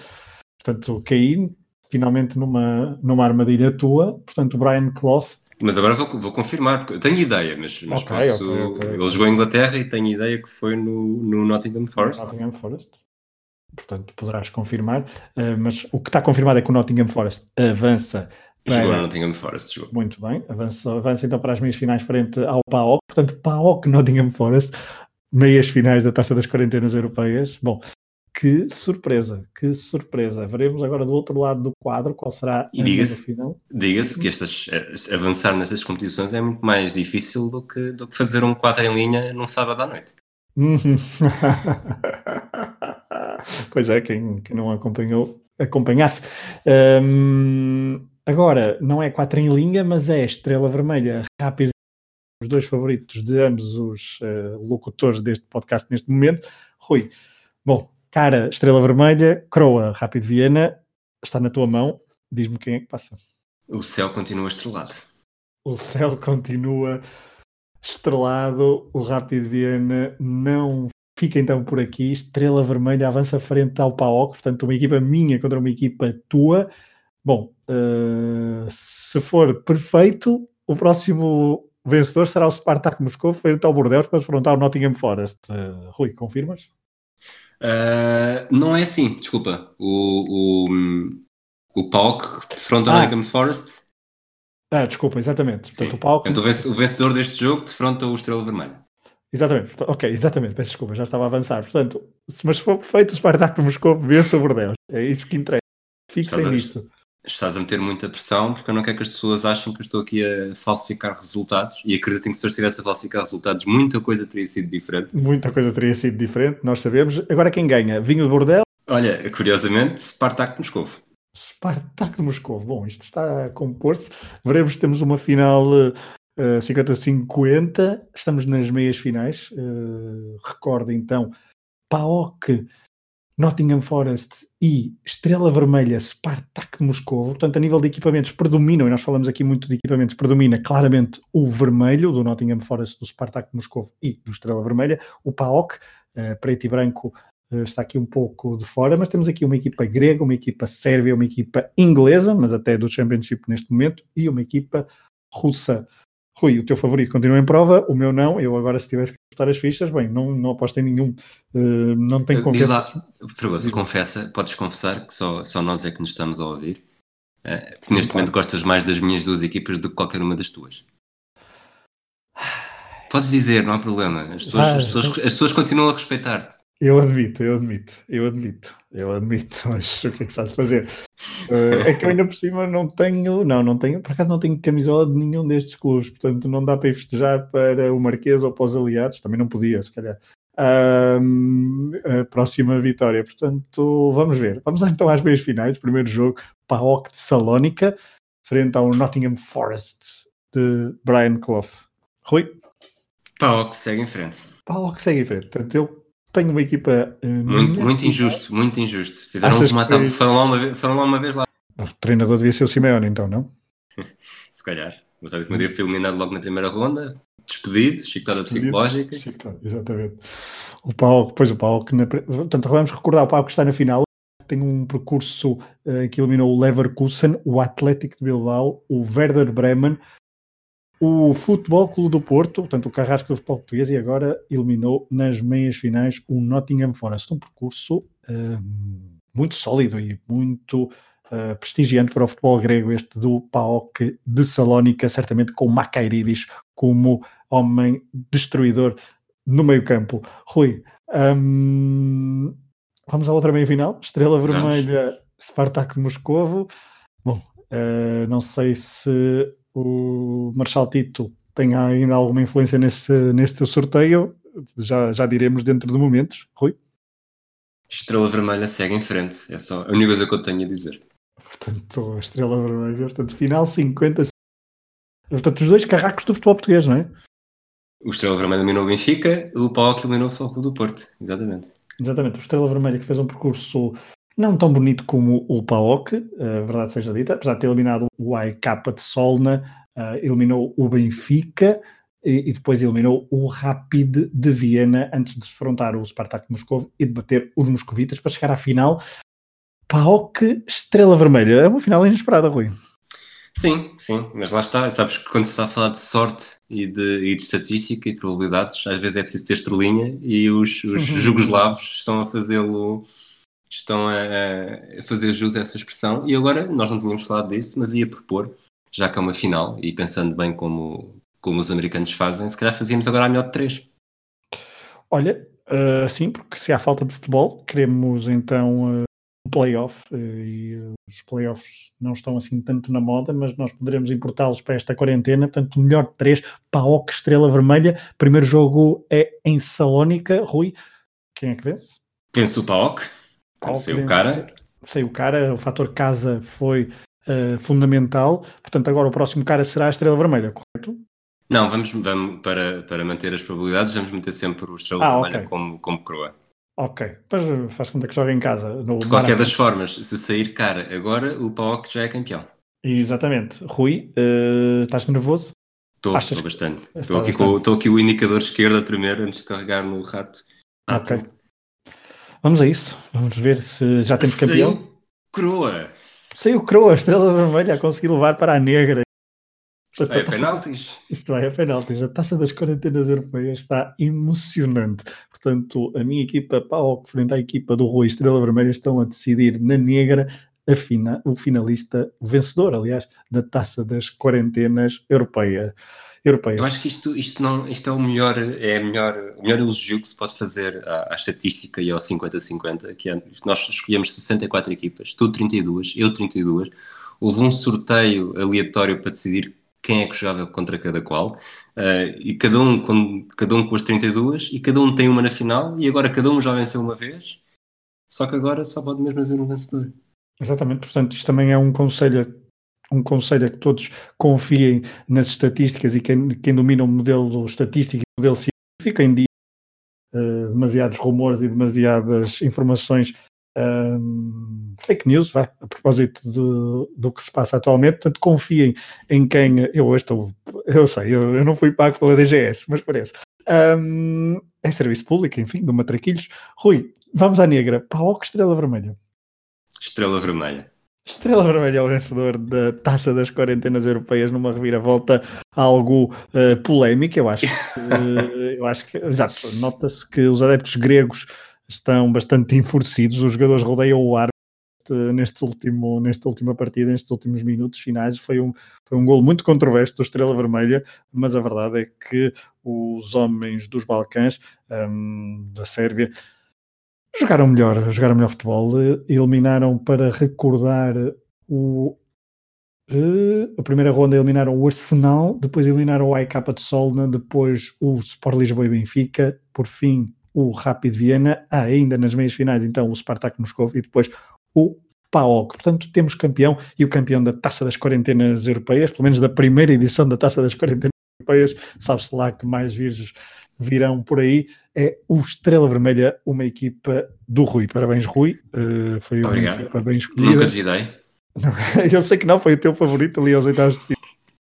[0.62, 1.50] Portanto, caí
[1.90, 4.18] finalmente numa, numa armadilha tua.
[4.24, 5.26] Portanto, o Brian Clough.
[5.60, 8.52] Mas agora vou, vou confirmar, porque eu tenho ideia, mas, mas okay, posso.
[8.52, 12.24] Okay, okay, ele jogou em Inglaterra e tenho ideia que foi no, no Nottingham Forest.
[12.24, 12.88] Nottingham Forest.
[13.74, 15.02] Portanto, poderás confirmar.
[15.36, 18.28] Uh, mas o que está confirmado é que o Nottingham Forest avança.
[18.64, 18.76] Para...
[18.76, 19.94] Jogou no Nottingham Forest, jogou.
[19.94, 23.00] Muito bem, avança, avança então para as meias finais frente ao PAOK.
[23.08, 24.76] Portanto, PAOK Nottingham Forest,
[25.32, 27.58] meias finais da Taça das Quarentenas Europeias.
[27.60, 27.80] Bom,
[28.38, 30.46] que surpresa, que surpresa.
[30.46, 33.36] Veremos agora do outro lado do quadro qual será e diga-se,
[33.68, 38.16] diga-se que estas, eh, avançar nestas competições é muito mais difícil do que, do que
[38.16, 40.14] fazer um quadro em linha num sábado à noite.
[43.72, 46.22] pois é, quem, quem, não acompanhou, acompanhasse.
[48.24, 51.70] Agora, não é 4 em linha, mas é Estrela Vermelha, rápido,
[52.40, 56.48] os dois favoritos de ambos os uh, locutores deste podcast neste momento.
[56.78, 57.10] Rui,
[57.64, 60.78] bom, Cara, Estrela Vermelha, Croa, Rápido Viena,
[61.22, 62.00] está na tua mão.
[62.30, 63.16] Diz-me quem é que passa.
[63.68, 64.94] O céu continua estrelado.
[65.64, 67.02] O céu continua
[67.82, 68.88] estrelado.
[68.92, 70.88] O Rápido Viena não
[71.18, 72.12] fica então por aqui.
[72.12, 76.70] Estrela Vermelha avança frente ao PAOC, portanto, uma equipa minha contra uma equipa tua.
[77.22, 84.06] Bom, uh, se for perfeito, o próximo vencedor será o Spartak Moscou frente ao Bordeaux
[84.06, 85.40] para enfrentar o Nottingham Forest.
[85.50, 86.70] Uh, Rui, confirmas?
[87.62, 89.74] Uh, não é assim, desculpa.
[89.78, 92.94] O, o, o PAOK defronta ah.
[92.94, 93.82] o Nottingham Forest.
[94.72, 95.70] Ah, desculpa, exatamente.
[95.70, 96.24] Portanto, o, PAOK...
[96.24, 98.84] Portanto, o vencedor deste jogo defronta o Estrela Vermelha.
[99.30, 101.62] Exatamente, ok, exatamente, peço desculpa, já estava a avançar.
[101.62, 102.02] Portanto,
[102.42, 104.74] mas se for perfeito, o Spartak de Moscou vence o Bordeaux.
[104.90, 105.60] É isso que interessa.
[106.10, 106.88] Fixem nisto
[107.32, 109.82] estás a meter muita pressão porque eu não quero que as pessoas achem que eu
[109.82, 114.00] estou aqui a falsificar resultados e acreditem que se eu estivesse a falsificar resultados muita
[114.00, 115.14] coisa teria sido diferente.
[115.16, 117.18] Muita coisa teria sido diferente, nós sabemos.
[117.30, 118.00] Agora quem ganha?
[118.00, 118.62] Vinho de Bordel?
[118.88, 120.88] Olha, curiosamente, Spartak de Moscou.
[121.36, 122.60] Spartak de Moscou.
[122.60, 124.10] Bom, isto está a compor-se.
[124.44, 125.92] Veremos temos uma final uh,
[126.38, 128.00] eh, 50-50.
[128.14, 129.50] Estamos nas meias finais.
[129.52, 131.30] Uh, recordo então,
[131.90, 132.66] PAOK
[133.38, 137.26] Nottingham Forest e Estrela Vermelha, Spartak de Moscou.
[137.26, 141.20] Portanto, a nível de equipamentos, predominam, e nós falamos aqui muito de equipamentos, predomina claramente
[141.32, 145.00] o vermelho do Nottingham Forest, do Spartak de Moscou e do Estrela Vermelha.
[145.22, 145.76] O PAOK,
[146.16, 147.14] uh, preto e branco,
[147.52, 150.66] uh, está aqui um pouco de fora, mas temos aqui uma equipa grega, uma equipa
[150.66, 154.84] sérvia, uma equipa inglesa, mas até do Championship neste momento, e uma equipa
[155.32, 155.86] russa.
[156.40, 158.40] Rui, o teu favorito continua em prova, o meu não.
[158.40, 161.12] Eu agora, se tivesse que apostar as fichas, bem, não, não aposto em nenhum.
[161.52, 163.04] Uh, não tenho confiança.
[163.36, 166.84] Fregoso, confessa, podes confessar que só, só nós é que nos estamos a ouvir.
[167.44, 168.14] Uh, Sim, neste claro.
[168.14, 170.84] momento gostas mais das minhas duas equipas do que qualquer uma das tuas.
[173.10, 174.22] Podes dizer, não há problema.
[174.34, 175.24] As pessoas, ah, as pessoas, então...
[175.24, 176.56] as pessoas continuam a respeitar-te.
[176.80, 180.88] Eu admito, eu admito, eu admito, eu admito, mas o que é que sabes fazer?
[181.50, 184.38] Uh, é que eu ainda por cima não tenho, não, não tenho, por acaso não
[184.38, 188.44] tenho camisola de nenhum destes clubes, portanto não dá para ir festejar para o Marquês
[188.44, 190.18] ou para os aliados, também não podia, se calhar.
[190.56, 194.62] a próxima vitória, portanto vamos ver.
[194.64, 197.96] Vamos então às meias finais, primeiro jogo, PAOK de Salónica,
[198.42, 201.88] frente ao Nottingham Forest de Brian Clough.
[202.22, 202.48] Rui?
[203.40, 204.44] PAOK segue em frente.
[204.64, 205.97] PAOK segue em frente, portanto eu
[206.32, 207.16] tenho uma equipa.
[207.22, 209.30] Uh, muito, muito injusto, muito injusto.
[209.30, 210.10] Fizeram matar, que...
[210.10, 211.44] foram, lá uma vez, foram lá uma vez lá.
[211.78, 213.50] O treinador devia ser o Simeone, então, não?
[214.50, 214.94] Se calhar.
[215.20, 219.16] O Atlético Madrid foi eliminado logo na primeira ronda, despedido, chicotada psicológica.
[219.16, 220.16] Chicotada, exatamente.
[220.84, 223.72] O Pau, depois o Pau, que na, portanto, vamos recordar o Pau que está na
[223.72, 224.04] final,
[224.46, 225.52] tem um percurso
[225.84, 229.98] uh, que eliminou o Leverkusen, o Atlético de Bilbao, o Werder Bremen,
[231.00, 235.40] o Futebol Clube do Porto, portanto o Carrasco do futebol português, e agora eliminou nas
[235.40, 237.32] meias finais o Nottingham Forest.
[237.32, 238.58] Um percurso uh,
[239.32, 245.08] muito sólido e muito uh, prestigiante para o futebol grego, este do PAOK de Salónica,
[245.08, 248.96] certamente com Makairidis como homem destruidor
[249.46, 250.22] no meio campo.
[250.46, 250.82] Rui,
[251.36, 252.54] um,
[253.08, 256.66] vamos à outra meia-final, Estrela Vermelha, Spartak de Moscovo.
[257.24, 257.40] Bom,
[257.72, 259.54] uh, não sei se
[259.86, 264.36] o Marshal Tito tem ainda alguma influência nesse, nesse teu sorteio,
[264.76, 266.46] já, já diremos dentro de momentos.
[266.54, 266.76] Rui?
[267.88, 271.02] Estrela Vermelha segue em frente, é só a única coisa que eu tenho a dizer.
[271.36, 274.22] Portanto, a Estrela Vermelha, portanto, final 50.
[275.30, 277.10] Portanto, os dois carracos do futebol português, não é?
[278.00, 281.72] O Estrela Vermelha eliminou o Benfica, o Pau que eliminou o Futebol do Porto, exatamente.
[282.00, 283.94] Exatamente, o Estrela Vermelha que fez um percurso
[284.38, 288.36] não tão bonito como o PAOK, a verdade seja dita, apesar de ter eliminado o
[288.36, 289.64] AEK de Solna,
[289.96, 291.80] uh, eliminou o Benfica
[292.24, 296.52] e, e, depois eliminou o Rapid de Viena antes de se defrontar o Spartak de
[296.52, 299.02] Moscou e de bater os moscovitas para chegar à final.
[299.88, 302.70] PAOK Estrela Vermelha, é uma final inesperada, Rui.
[303.56, 306.86] Sim, sim, mas lá está, sabes que quando se está a falar de sorte e
[306.86, 310.84] de, e de estatística e de probabilidades, às vezes é preciso ter estrelinha e os,
[310.84, 313.04] os jugoslavos estão a fazê-lo
[313.70, 314.14] estão a,
[314.98, 316.28] a, fazer jus a essa expressão.
[316.28, 318.54] E agora, nós não tínhamos falado disso, mas ia propor,
[318.90, 322.76] já que é uma final, e pensando bem como, como os americanos fazem, se calhar
[322.76, 323.88] fazíamos agora a melhor de três.
[325.10, 329.04] Olha, uh, sim, porque se há falta de futebol, queremos então uh,
[329.46, 330.76] um playoff, uh, e
[331.08, 335.48] os playoffs não estão assim tanto na moda, mas nós poderemos importá-los para esta quarentena.
[335.48, 337.98] Portanto, melhor de três, PAOK Estrela Vermelha.
[338.18, 340.44] Primeiro jogo é em Salónica.
[340.44, 340.74] Rui,
[341.34, 341.98] quem é que vence?
[342.34, 343.02] Vence o PAOK.
[343.74, 344.54] Sei o cara.
[344.82, 346.90] Sei o cara, o fator casa foi
[347.26, 348.44] uh, fundamental.
[348.62, 350.98] Portanto, agora o próximo cara será a Estrela Vermelha, correto?
[351.50, 355.38] Não, vamos, vamos para, para manter as probabilidades, vamos meter sempre o Estrela ah, Vermelha
[355.38, 355.48] okay.
[355.48, 356.34] como, como coroa.
[356.78, 358.72] Ok, depois faz conta que joga em casa.
[358.82, 362.46] No de qualquer das formas, se sair cara agora, o PAOK já é campeão.
[362.84, 363.64] Exatamente.
[363.64, 365.50] Rui, uh, estás nervoso?
[365.96, 366.88] Estou, estou bastante.
[366.94, 370.38] Estou aqui, com, estou aqui o indicador esquerdo a tremer antes de carregar no rato.
[370.88, 371.24] Ah, ok.
[372.42, 372.96] Vamos a isso.
[373.12, 374.88] Vamos ver se já temos Saiu campeão.
[375.32, 375.90] Croa.
[376.34, 379.02] Saiu Croa, estrela vermelha, a conseguir levar para a negra.
[379.92, 380.96] Isto vai a penaltis.
[381.10, 382.02] Isto vai a penaltis.
[382.02, 385.02] A taça das quarentenas europeias está emocionante.
[385.28, 389.60] Portanto, a minha equipa, PAOK, frente à equipa do Rui Estrela Vermelha, estão a decidir
[389.60, 390.28] na negra
[390.76, 395.72] fina, o finalista, o vencedor, aliás, da taça das quarentenas europeias
[396.28, 396.58] europeias.
[396.58, 400.00] Eu acho que isto, isto, não, isto é, o melhor, é melhor, o melhor elogio
[400.00, 404.72] que se pode fazer à, à estatística e ao 50-50, que é, nós escolhemos 64
[404.72, 406.70] equipas, tu 32, eu 32,
[407.20, 411.36] houve um sorteio aleatório para decidir quem é que jogava contra cada qual,
[411.76, 415.22] uh, e cada um, com, cada um com as 32, e cada um tem uma
[415.22, 417.40] na final, e agora cada um já venceu uma vez,
[418.08, 419.92] só que agora só pode mesmo haver um vencedor.
[420.40, 422.47] Exatamente, portanto, isto também é um conselho
[422.92, 428.02] um conselho a que todos confiem nas estatísticas e quem, quem domina o modelo estatístico
[428.02, 429.26] e o modelo científico, em dia
[430.14, 433.14] uh, demasiados rumores e demasiadas informações
[433.58, 436.22] um, fake news, vai, a propósito
[436.96, 437.94] do que se passa atualmente.
[437.94, 438.74] Portanto, confiem
[439.10, 439.68] em quem.
[439.74, 440.32] Eu hoje estou.
[440.66, 443.12] Eu sei, eu, eu não fui pago pela DGS, mas parece.
[443.48, 446.28] Um, é serviço público, enfim, do Matraquilhos.
[446.56, 447.80] Rui, vamos à negra.
[447.80, 448.96] Paok Estrela Vermelha.
[449.80, 450.70] Estrela Vermelha.
[451.08, 455.22] Estrela Vermelha é o vencedor da Taça das Quarentenas Europeias numa reviravolta
[455.56, 457.46] algo uh, polémica, eu acho.
[457.46, 461.26] Uh, eu acho que, exato, nota-se que os adeptos gregos
[461.66, 464.28] estão bastante enfurecidos, os jogadores rodeiam o ar
[465.14, 468.18] neste último, nesta última partida, nestes últimos minutos finais.
[468.18, 468.52] Foi um,
[468.84, 470.82] foi um gol muito controverso do Estrela Vermelha,
[471.12, 472.32] mas a verdade é que
[472.64, 474.40] os homens dos Balcãs,
[474.70, 476.10] um, da Sérvia,
[477.18, 478.70] jogaram melhor, jogaram melhor futebol,
[479.08, 480.94] eliminaram para recordar
[481.48, 481.96] o
[482.90, 487.96] uh, a primeira ronda eliminaram o Arsenal, depois eliminaram o AEK de Solna, depois o
[487.98, 492.90] Sport Lisboa e Benfica, por fim o Rapid Viena, ah, ainda nas meias finais então
[492.90, 494.08] o Spartak Moscou e depois
[494.54, 494.76] o
[495.10, 495.54] PAOK.
[495.54, 499.72] Portanto, temos campeão e o campeão da Taça das Quarentenas Europeias, pelo menos da primeira
[499.72, 503.12] edição da Taça das Quarentenas Europeias, sabe-se lá que mais virgens
[503.58, 507.66] virão por aí, é o Estrela Vermelha, uma equipa do Rui.
[507.66, 508.38] Parabéns, Rui.
[508.54, 509.60] Uh, foi uma Obrigado.
[509.60, 510.34] equipa bem escolhida.
[510.34, 510.88] Nunca duvidei.
[511.92, 513.98] Eu sei que não, foi o teu favorito ali aos oitavos de final.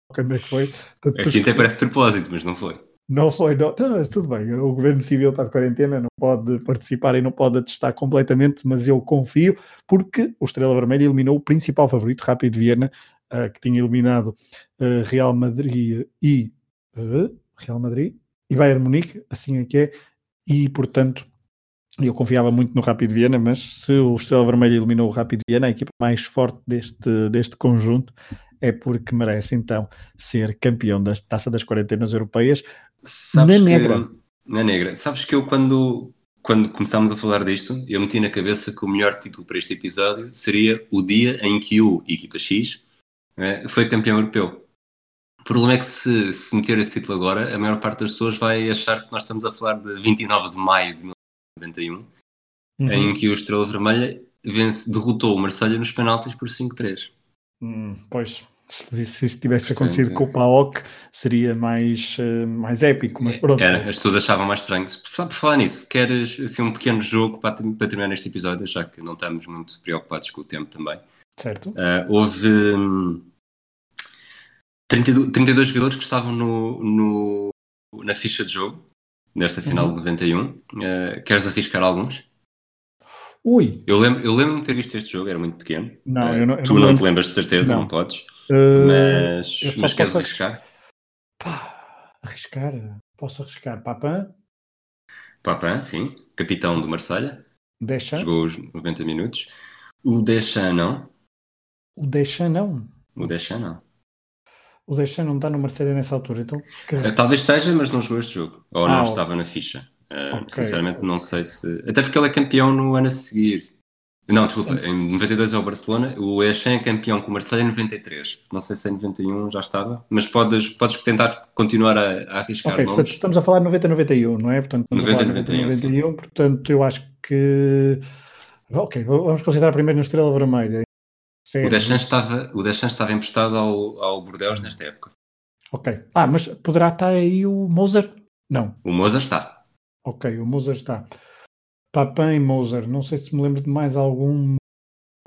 [0.09, 0.75] Quando é que foi?
[1.01, 2.75] Portanto, assim até parece propósito, mas não foi.
[3.09, 3.75] Não foi, não.
[3.79, 4.05] não.
[4.05, 4.53] tudo bem.
[4.55, 8.87] O governo civil está de quarentena, não pode participar e não pode atestar completamente, mas
[8.87, 9.57] eu confio,
[9.87, 12.91] porque o Estrela Vermelha eliminou o principal favorito, Rápido Viena,
[13.53, 14.29] que tinha eliminado
[14.81, 16.53] uh, Real Madrid e.
[16.97, 18.15] Uh, Real Madrid?
[18.51, 19.93] e Bayern Munique, assim é que é,
[20.47, 21.27] e portanto
[22.01, 25.67] eu confiava muito no Rápido Viena, mas se o Estrela Vermelha eliminou o Rápido Viena,
[25.67, 28.13] a equipa mais forte deste, deste conjunto,
[28.61, 32.63] é porque merece então ser campeão da Taça das Quarentenas Europeias
[33.03, 34.09] Sabes na que- negra.
[34.47, 34.97] Na negra.
[34.97, 38.89] Sabes que eu quando, quando começámos a falar disto, eu meti na cabeça que o
[38.89, 42.88] melhor título para este episódio seria o dia em que o Equipa X eh,
[43.69, 44.65] foi campeão europeu.
[45.41, 48.37] O problema é que se, se meter esse título agora, a maior parte das pessoas
[48.37, 51.03] vai achar que nós estamos a falar de 29 de maio de
[51.61, 52.05] 1991,
[52.81, 52.93] Uhum.
[52.93, 57.11] em que o Estrela Vermelha vence, derrotou o Marselha nos penaltis por 5-3.
[57.61, 63.25] Hum, pois, se, se isso tivesse acontecido com o PAOK, seria mais, eh, mais épico,
[63.25, 63.61] mas pronto.
[63.61, 64.85] Era, as pessoas achavam mais estranho.
[64.87, 68.65] Por falar- por falar nisso, queres assim, um pequeno jogo para, para terminar neste episódio,
[68.65, 71.01] já que não estamos muito preocupados com o tempo também.
[71.39, 71.73] Certo?
[71.77, 73.31] Ah, houve hum,
[74.89, 77.51] 32, 32 jogadores que estavam no, no-
[78.05, 78.91] na ficha de jogo
[79.35, 79.95] nesta final Uhum.
[79.95, 80.63] de 91.
[80.83, 82.25] Ah, queres arriscar alguns?
[83.45, 85.97] Ui, Eu lembro- eu lembro-me de ter visto este jogo, era muito pequeno.
[86.05, 87.03] Não, Ah, eu não- eu tu não não, lembro.
[87.03, 87.81] te lembras de certeza, Não.
[87.83, 88.27] não, podes.
[88.51, 90.65] eh, Mas, mas queres posso arriscar?
[91.39, 93.83] pá, arriscar, posso arriscar.
[93.83, 94.35] Papin,
[95.43, 97.47] Papin, sim, capitão do Marselha,
[97.81, 99.47] Deschamps, jogou os 90 minutos.
[100.05, 101.09] O Deschamps não.
[102.03, 102.87] O Deschamps não.
[103.17, 103.81] O Deschamps não.
[104.87, 108.01] O Deschamps não está no Marcelo nessa altura, então que- Eh, Talvez esteja, mas não
[108.01, 108.65] jogou este jogo.
[108.73, 109.11] Ou Ah, não ok.
[109.11, 109.87] estava na ficha.
[110.11, 110.47] Eh, Ok.
[110.65, 111.85] Sinceramente, não sei se.
[111.87, 113.77] Até porque ele é campeão no ano a seguir.
[114.31, 116.15] Não, desculpa, em 92 é o Barcelona.
[116.19, 118.41] O Echem é campeão com o Marseille em 93.
[118.53, 122.75] Não sei se em 91 já estava, mas podes, podes tentar continuar a, a arriscar
[122.75, 124.61] Ok, portanto estamos a falar de 90-91, não é?
[124.61, 128.01] Portanto, estamos 90, a falar de 91, 91, portanto eu acho que.
[128.71, 130.83] Ok, vamos considerar primeiro na Estrela Vermelha.
[131.49, 131.71] O Sérgio.
[131.71, 135.13] Deschamps estava, o Deschamps estava emprestado ao, ao Bordeaux nesta época.
[135.73, 136.05] Ok.
[136.15, 138.15] Ah, mas poderá estar aí o Moser?
[138.51, 138.75] Não.
[138.85, 139.65] O Moza está.
[140.05, 141.07] Ok, o Moser está.
[141.93, 142.87] Papin e Moser.
[142.87, 144.57] Não sei se me lembro de mais algum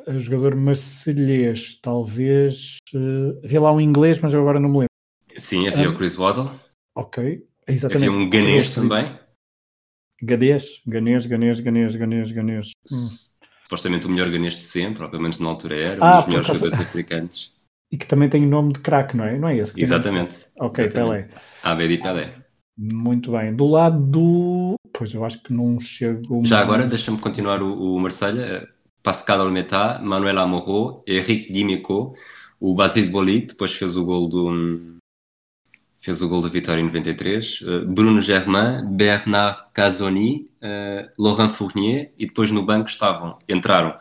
[0.05, 1.80] eh, jogador marselhês.
[1.82, 2.78] Talvez.
[2.93, 4.88] eh, havia lá um inglês, mas eu agora não me lembro.
[5.38, 5.91] Sim, havia Ah.
[5.91, 6.51] o Chris Waddle.
[6.95, 7.47] Ok.
[7.67, 8.07] Exatamente.
[8.09, 9.19] Havia um ganês também.
[10.24, 12.72] Gadês, ganês, ganês, ganês, ganês, ganês.
[12.91, 13.30] Hum.
[13.72, 16.26] Supostamente o melhor ganês de sempre, ou pelo menos na altura era, Ah, um dos
[16.26, 17.53] melhores causa- jogadores africanos.
[17.89, 19.39] E que também tem nome de craque, não é?
[19.39, 19.74] Não é esse?
[19.74, 20.36] tem Exatamente.
[20.39, 20.51] craque?
[20.59, 21.24] Ok, Exatamente.
[21.28, 21.41] Pelé.
[21.63, 22.36] Abedi Pelé.
[22.78, 23.55] Muito bem.
[23.55, 24.74] Do lado do.
[24.91, 26.41] Pois eu acho que não chego.
[26.45, 28.67] Já mais- agora, deixa-me continuar o, o Marselha.
[29.01, 32.13] Pascal Almeta, Manuel Amorô, Henrique Dimeco,
[32.59, 34.51] o Basile Boli, depois fez o gol do
[36.01, 42.11] fez o gol da vitória em 93, eh, Bruno Germain, Bernard Casoni, eh, Laurent Fournier
[42.17, 43.95] e depois no banco estavam, entraram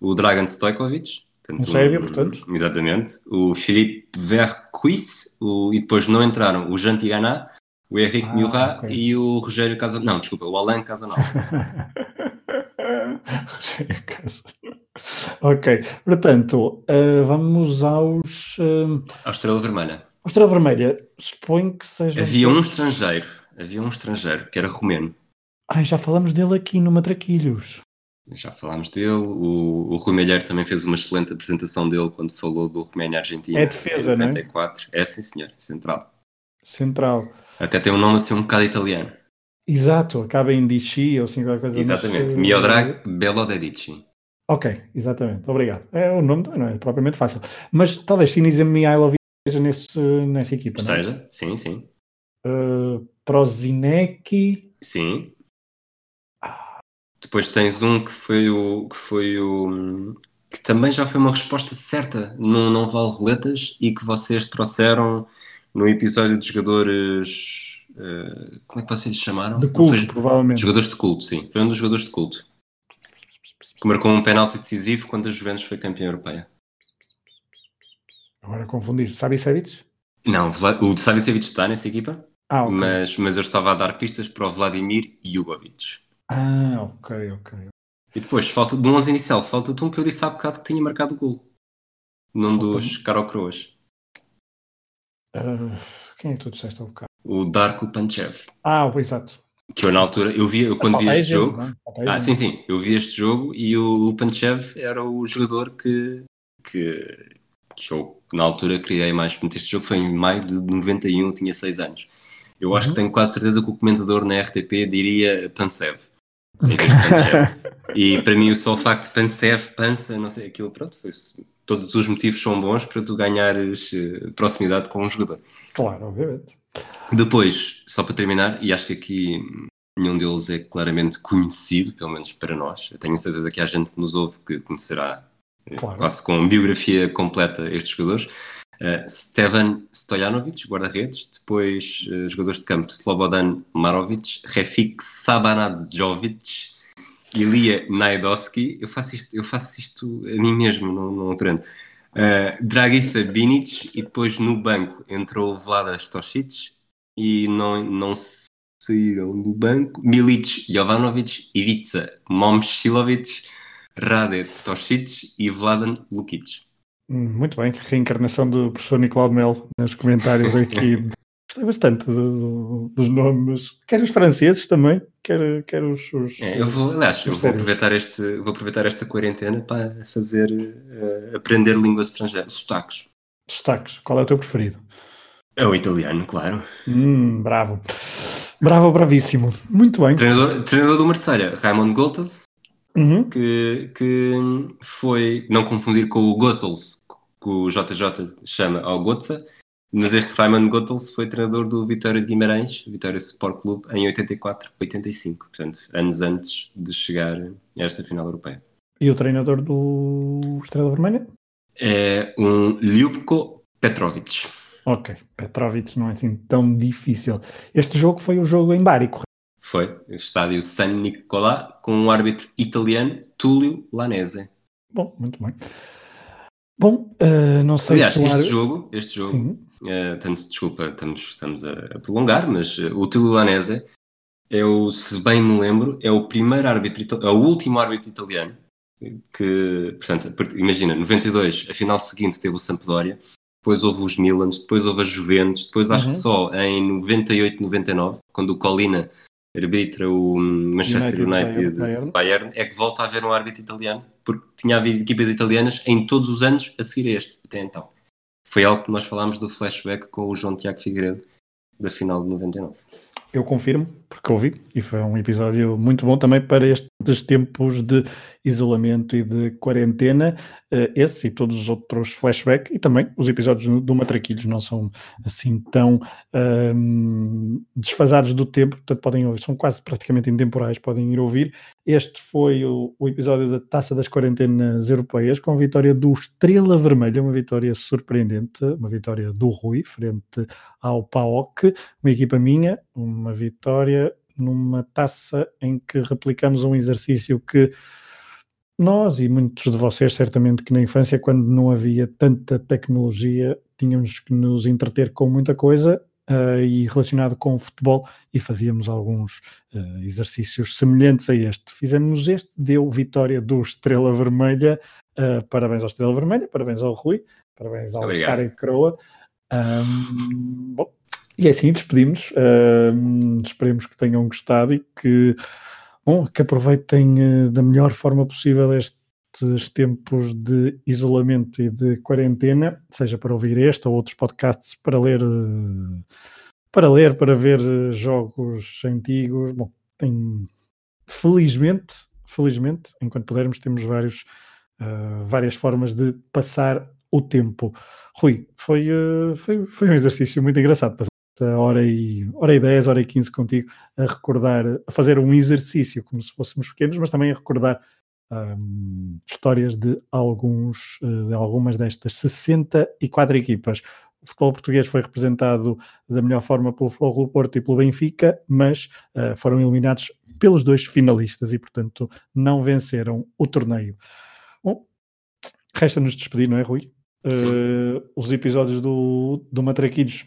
[0.00, 2.44] o Dragan Stojkovic, Um sérvio, portanto.
[2.52, 7.48] Exatamente, o Philippe Vercuis, o, e depois não entraram o Jean Tigana,
[7.88, 8.90] o Henrique Ah, Murat ok.
[8.90, 11.22] e o Rogério Casanova, não, desculpa, o Alain Casanova.
[13.48, 14.52] Rogério Castro.
[15.40, 18.58] ok, portanto, eh, vamos aos.
[18.58, 20.02] Uh, A Estrela Vermelha.
[20.26, 22.20] Estrela Vermelha, suponho que seja.
[22.20, 23.26] Havia um estrangeiro,
[23.58, 25.14] havia um estrangeiro que era romeno.
[25.68, 27.80] Ai, já falamos dele aqui no Matraquilhos.
[28.32, 29.08] já falámos dele.
[29.08, 33.58] O, o Rui Melheiro também fez uma excelente apresentação dele quando falou do Roménia-Argentina.
[33.58, 34.88] É defesa, em 94.
[34.92, 35.02] não é?
[35.02, 35.50] É, sim, senhor.
[35.58, 36.14] Central.
[36.64, 37.28] Central.
[37.58, 39.12] Até tem um nome assim um bocado italiano.
[39.68, 41.80] Exato, acaba em Dici ou assim qualquer coisa.
[41.80, 42.26] Exatamente.
[42.26, 44.06] Mas, Miodrag Belodedici.
[44.48, 45.50] Ok, exatamente.
[45.50, 45.88] Obrigado.
[45.92, 47.40] É, o nome não é propriamente fácil.
[47.72, 49.16] Mas talvez Sinisa Mihailovic
[49.46, 51.28] esteja nesse, nessa equipa, Esteja, não é?
[51.30, 51.88] sim, sim.
[52.44, 54.72] Uh, Prozinecki.
[54.82, 55.32] Sim.
[57.20, 60.14] Depois tens um que foi o que foi o
[60.50, 65.26] que também já foi uma resposta certa no Não Vale Roletas e que vocês trouxeram
[65.74, 69.58] no episódio de jogadores uh, como é que vocês chamaram?
[69.58, 70.60] De culto, foi, provavelmente.
[70.60, 71.48] Jogadores de culto, sim.
[71.52, 72.46] Foi um dos jogadores de culto.
[73.80, 76.48] Que marcou um penalti decisivo quando a Juventus foi campeã europeia.
[78.46, 79.12] Agora confundir.
[79.14, 79.84] Savicevic?
[80.24, 82.24] Não, o Savicevic está nessa equipa.
[82.48, 82.76] Ah, okay.
[82.76, 86.00] mas, mas eu estava a dar pistas para o Vladimir Jugovic.
[86.28, 87.58] Ah, ok, ok.
[88.14, 90.80] E depois, falta, do 11 inicial, falta-te um que eu disse há bocado que tinha
[90.80, 91.52] marcado o gol.
[92.32, 93.76] Num dos Caro Croas.
[95.34, 95.76] Uh,
[96.18, 97.10] quem é que tu disseste há bocado?
[97.24, 98.46] O Darko Panchev.
[98.62, 99.40] Ah, exato.
[99.74, 101.58] Que eu na altura, eu vi, eu quando vi este jogo.
[102.08, 106.24] ah, sim, sim, eu vi este jogo e o, o Panchev era o jogador que,
[106.62, 107.36] que,
[107.74, 109.32] que eu na altura criei mais.
[109.32, 112.08] Portanto, este jogo foi em maio de 91, eu tinha 6 anos.
[112.60, 112.94] Eu acho uhum.
[112.94, 115.98] que tenho quase certeza que o comentador na RTP diria Pansev.
[117.94, 121.10] e para mim só o facto de Pansev, Pansa, não sei, aquilo, pronto, foi
[121.66, 125.40] todos os motivos são bons para tu ganhares uh, proximidade com um jogador.
[125.74, 126.56] Claro, obviamente.
[127.12, 129.40] Depois, só para terminar, e acho que aqui
[129.98, 132.90] nenhum deles é claramente conhecido, pelo menos para nós.
[132.92, 135.25] Eu tenho certeza que há gente que nos ouve que conhecerá eh,
[135.76, 135.98] claro.
[135.98, 138.28] quase com biografia completa estes jogadores.
[138.80, 146.76] Uh, Stevan Stojanovic, guarda-redes, depois uh, jogadores de campo Slobodan Marovic, Refik Sabanadjovic,
[147.34, 148.78] Ilia Naidoski.
[148.80, 151.62] Eu faço isto, eu faço isto a mim mesmo, não, não aprendo.
[152.12, 156.70] Uh, Dragisa Binic e depois no banco entrou Vlada Stosic
[157.16, 158.14] e não, não
[158.82, 163.42] saíram do banco Milic Jovanovic, Ivica Momčilovic,
[163.98, 166.66] Rade Tosic e Vladan Lukic.
[167.08, 170.96] Muito bem, reencarnação do professor Nicolau Mel nos comentários aqui.
[171.48, 176.12] Gostei bastante do, do, dos nomes, quer os franceses também, quer, quer os.
[176.12, 180.50] os é, eu vou, aliás, eu vou aproveitar, este, vou aproveitar esta quarentena para fazer
[180.50, 183.06] uh, aprender línguas estrangeiras, sotaques.
[183.48, 184.78] Sotaques, qual é o teu preferido?
[185.54, 186.62] É o italiano, claro.
[186.86, 187.80] Hum, bravo.
[188.60, 189.54] Bravo, bravíssimo.
[189.70, 190.16] Muito bem.
[190.16, 192.45] Treinador, treinador do Marselha, Raymond Goltels,
[192.96, 193.28] uhum.
[193.28, 194.32] que, que
[194.82, 197.02] foi, não confundir com o Goethals,
[197.40, 199.44] que o JJ chama ao Gotza,
[199.92, 205.38] mas este Raymond Goethals foi treinador do Vitória de Guimarães, Vitória Sport Clube, em 84-85,
[205.38, 208.62] portanto, anos antes de chegar a esta final europeia.
[209.00, 211.26] E o treinador do Estrela Vermelha?
[211.78, 214.48] É um Ljubko Petrovic.
[214.84, 217.40] Ok, Petrovic não é assim tão difícil.
[217.74, 219.26] Este jogo foi o jogo em Bari, correto?
[219.66, 224.48] Foi, o estádio San Nicolà, com um árbitro italiano, Túlio Lanese.
[224.92, 225.52] Bom, muito bem.
[226.78, 231.64] Bom, uh, não sei Aliás, se este jogo, este jogo, uh, tanto, desculpa, estamos, estamos
[231.64, 233.84] a prolongar, mas uh, o Túlio Lanese
[234.48, 238.56] é o, se bem me lembro, é o primeiro árbitro, é o último árbitro italiano
[239.32, 243.18] que, portanto, imagina, 92, a final seguinte teve o Sampdoria,
[243.60, 246.10] depois houve os Milans, depois houve a Juventus, depois acho uhum.
[246.10, 249.10] que só em 98, 99, quando o Colina
[249.56, 252.10] arbitra o Manchester United, United Bayern.
[252.10, 256.06] Bayern, é que volta a haver um árbitro italiano, porque tinha havido equipas italianas em
[256.06, 257.88] todos os anos a seguir este, até então.
[258.46, 261.22] Foi algo que nós falámos do flashback com o João Tiago Figueiredo
[261.78, 262.78] da final de 99.
[263.32, 266.66] Eu confirmo, porque ouvi, e foi um episódio muito bom também para
[267.00, 268.04] estes tempos de
[268.44, 270.36] isolamento e de quarentena.
[270.72, 274.90] Uh, esse e todos os outros flashbacks, e também os episódios do Matraquilhos não são
[275.24, 281.20] assim tão uh, desfasados do tempo, portanto podem ouvir, são quase praticamente intemporais, podem ir
[281.20, 281.54] ouvir.
[281.86, 286.76] Este foi o, o episódio da Taça das Quarentenas Europeias, com a vitória do Estrela
[286.76, 290.46] Vermelha, uma vitória surpreendente, uma vitória do Rui, frente
[290.80, 297.72] ao PAOK, uma equipa minha, uma vitória numa taça em que replicamos um exercício que
[298.78, 304.20] nós e muitos de vocês, certamente que na infância, quando não havia tanta tecnologia, tínhamos
[304.20, 309.40] que nos entreter com muita coisa uh, e relacionado com o futebol e fazíamos alguns
[309.74, 311.72] uh, exercícios semelhantes a este.
[311.72, 314.78] Fizemos este, deu vitória do Estrela Vermelha.
[315.18, 317.24] Uh, parabéns ao Estrela Vermelha, parabéns ao Rui,
[317.56, 318.98] parabéns ao Karen Croa.
[319.52, 320.92] Um, bom,
[321.38, 322.32] e é assim, despedimos.
[322.32, 325.36] Uh, esperemos que tenham gostado e que
[326.06, 333.18] Bom, que aproveitem da melhor forma possível estes tempos de isolamento e de quarentena, seja
[333.18, 335.18] para ouvir este ou outros podcasts, para ler,
[336.70, 337.58] para ler, para ver
[337.92, 339.50] jogos antigos.
[339.50, 340.46] Bom, tem
[341.08, 344.24] felizmente, felizmente, enquanto pudermos, temos vários,
[344.80, 347.74] uh, várias formas de passar o tempo.
[348.14, 350.96] Rui, foi, uh, foi, foi um exercício muito engraçado
[351.44, 356.02] hora e, hora e 10, hora e 15 contigo a recordar, a fazer um exercício
[356.02, 357.80] como se fôssemos pequenos, mas também a recordar
[358.30, 363.82] um, histórias de, alguns, uh, de algumas destas 64 equipas.
[364.22, 368.88] O futebol português foi representado da melhor forma pelo Futebol Porto e pelo Benfica, mas
[369.14, 370.10] uh, foram eliminados
[370.40, 373.96] pelos dois finalistas e, portanto, não venceram o torneio.
[374.62, 374.84] Bom,
[375.74, 376.92] resta-nos despedir, não é, Rui?
[377.24, 380.26] Uh, os episódios do, do Matraquilhos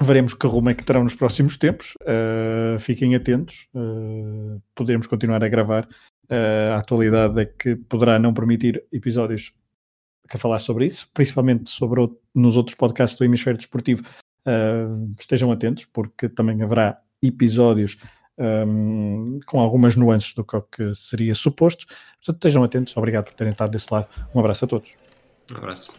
[0.00, 1.94] veremos que rumo é que terão nos próximos tempos.
[2.02, 5.88] Uh, fiquem atentos, uh, poderemos continuar a gravar.
[6.30, 9.52] Uh, a atualidade é que poderá não permitir episódios
[10.32, 14.02] a falar sobre isso, principalmente sobre o, nos outros podcasts do Hemisfério Desportivo.
[15.18, 17.98] estejam atentos, porque também haverá episódios
[18.38, 21.86] um, com algumas nuances do que seria suposto.
[21.86, 22.96] Portanto, estejam atentos.
[22.96, 24.06] Obrigado por terem estado desse lado.
[24.34, 24.90] Um abraço a todos.
[25.52, 25.92] Um abraço.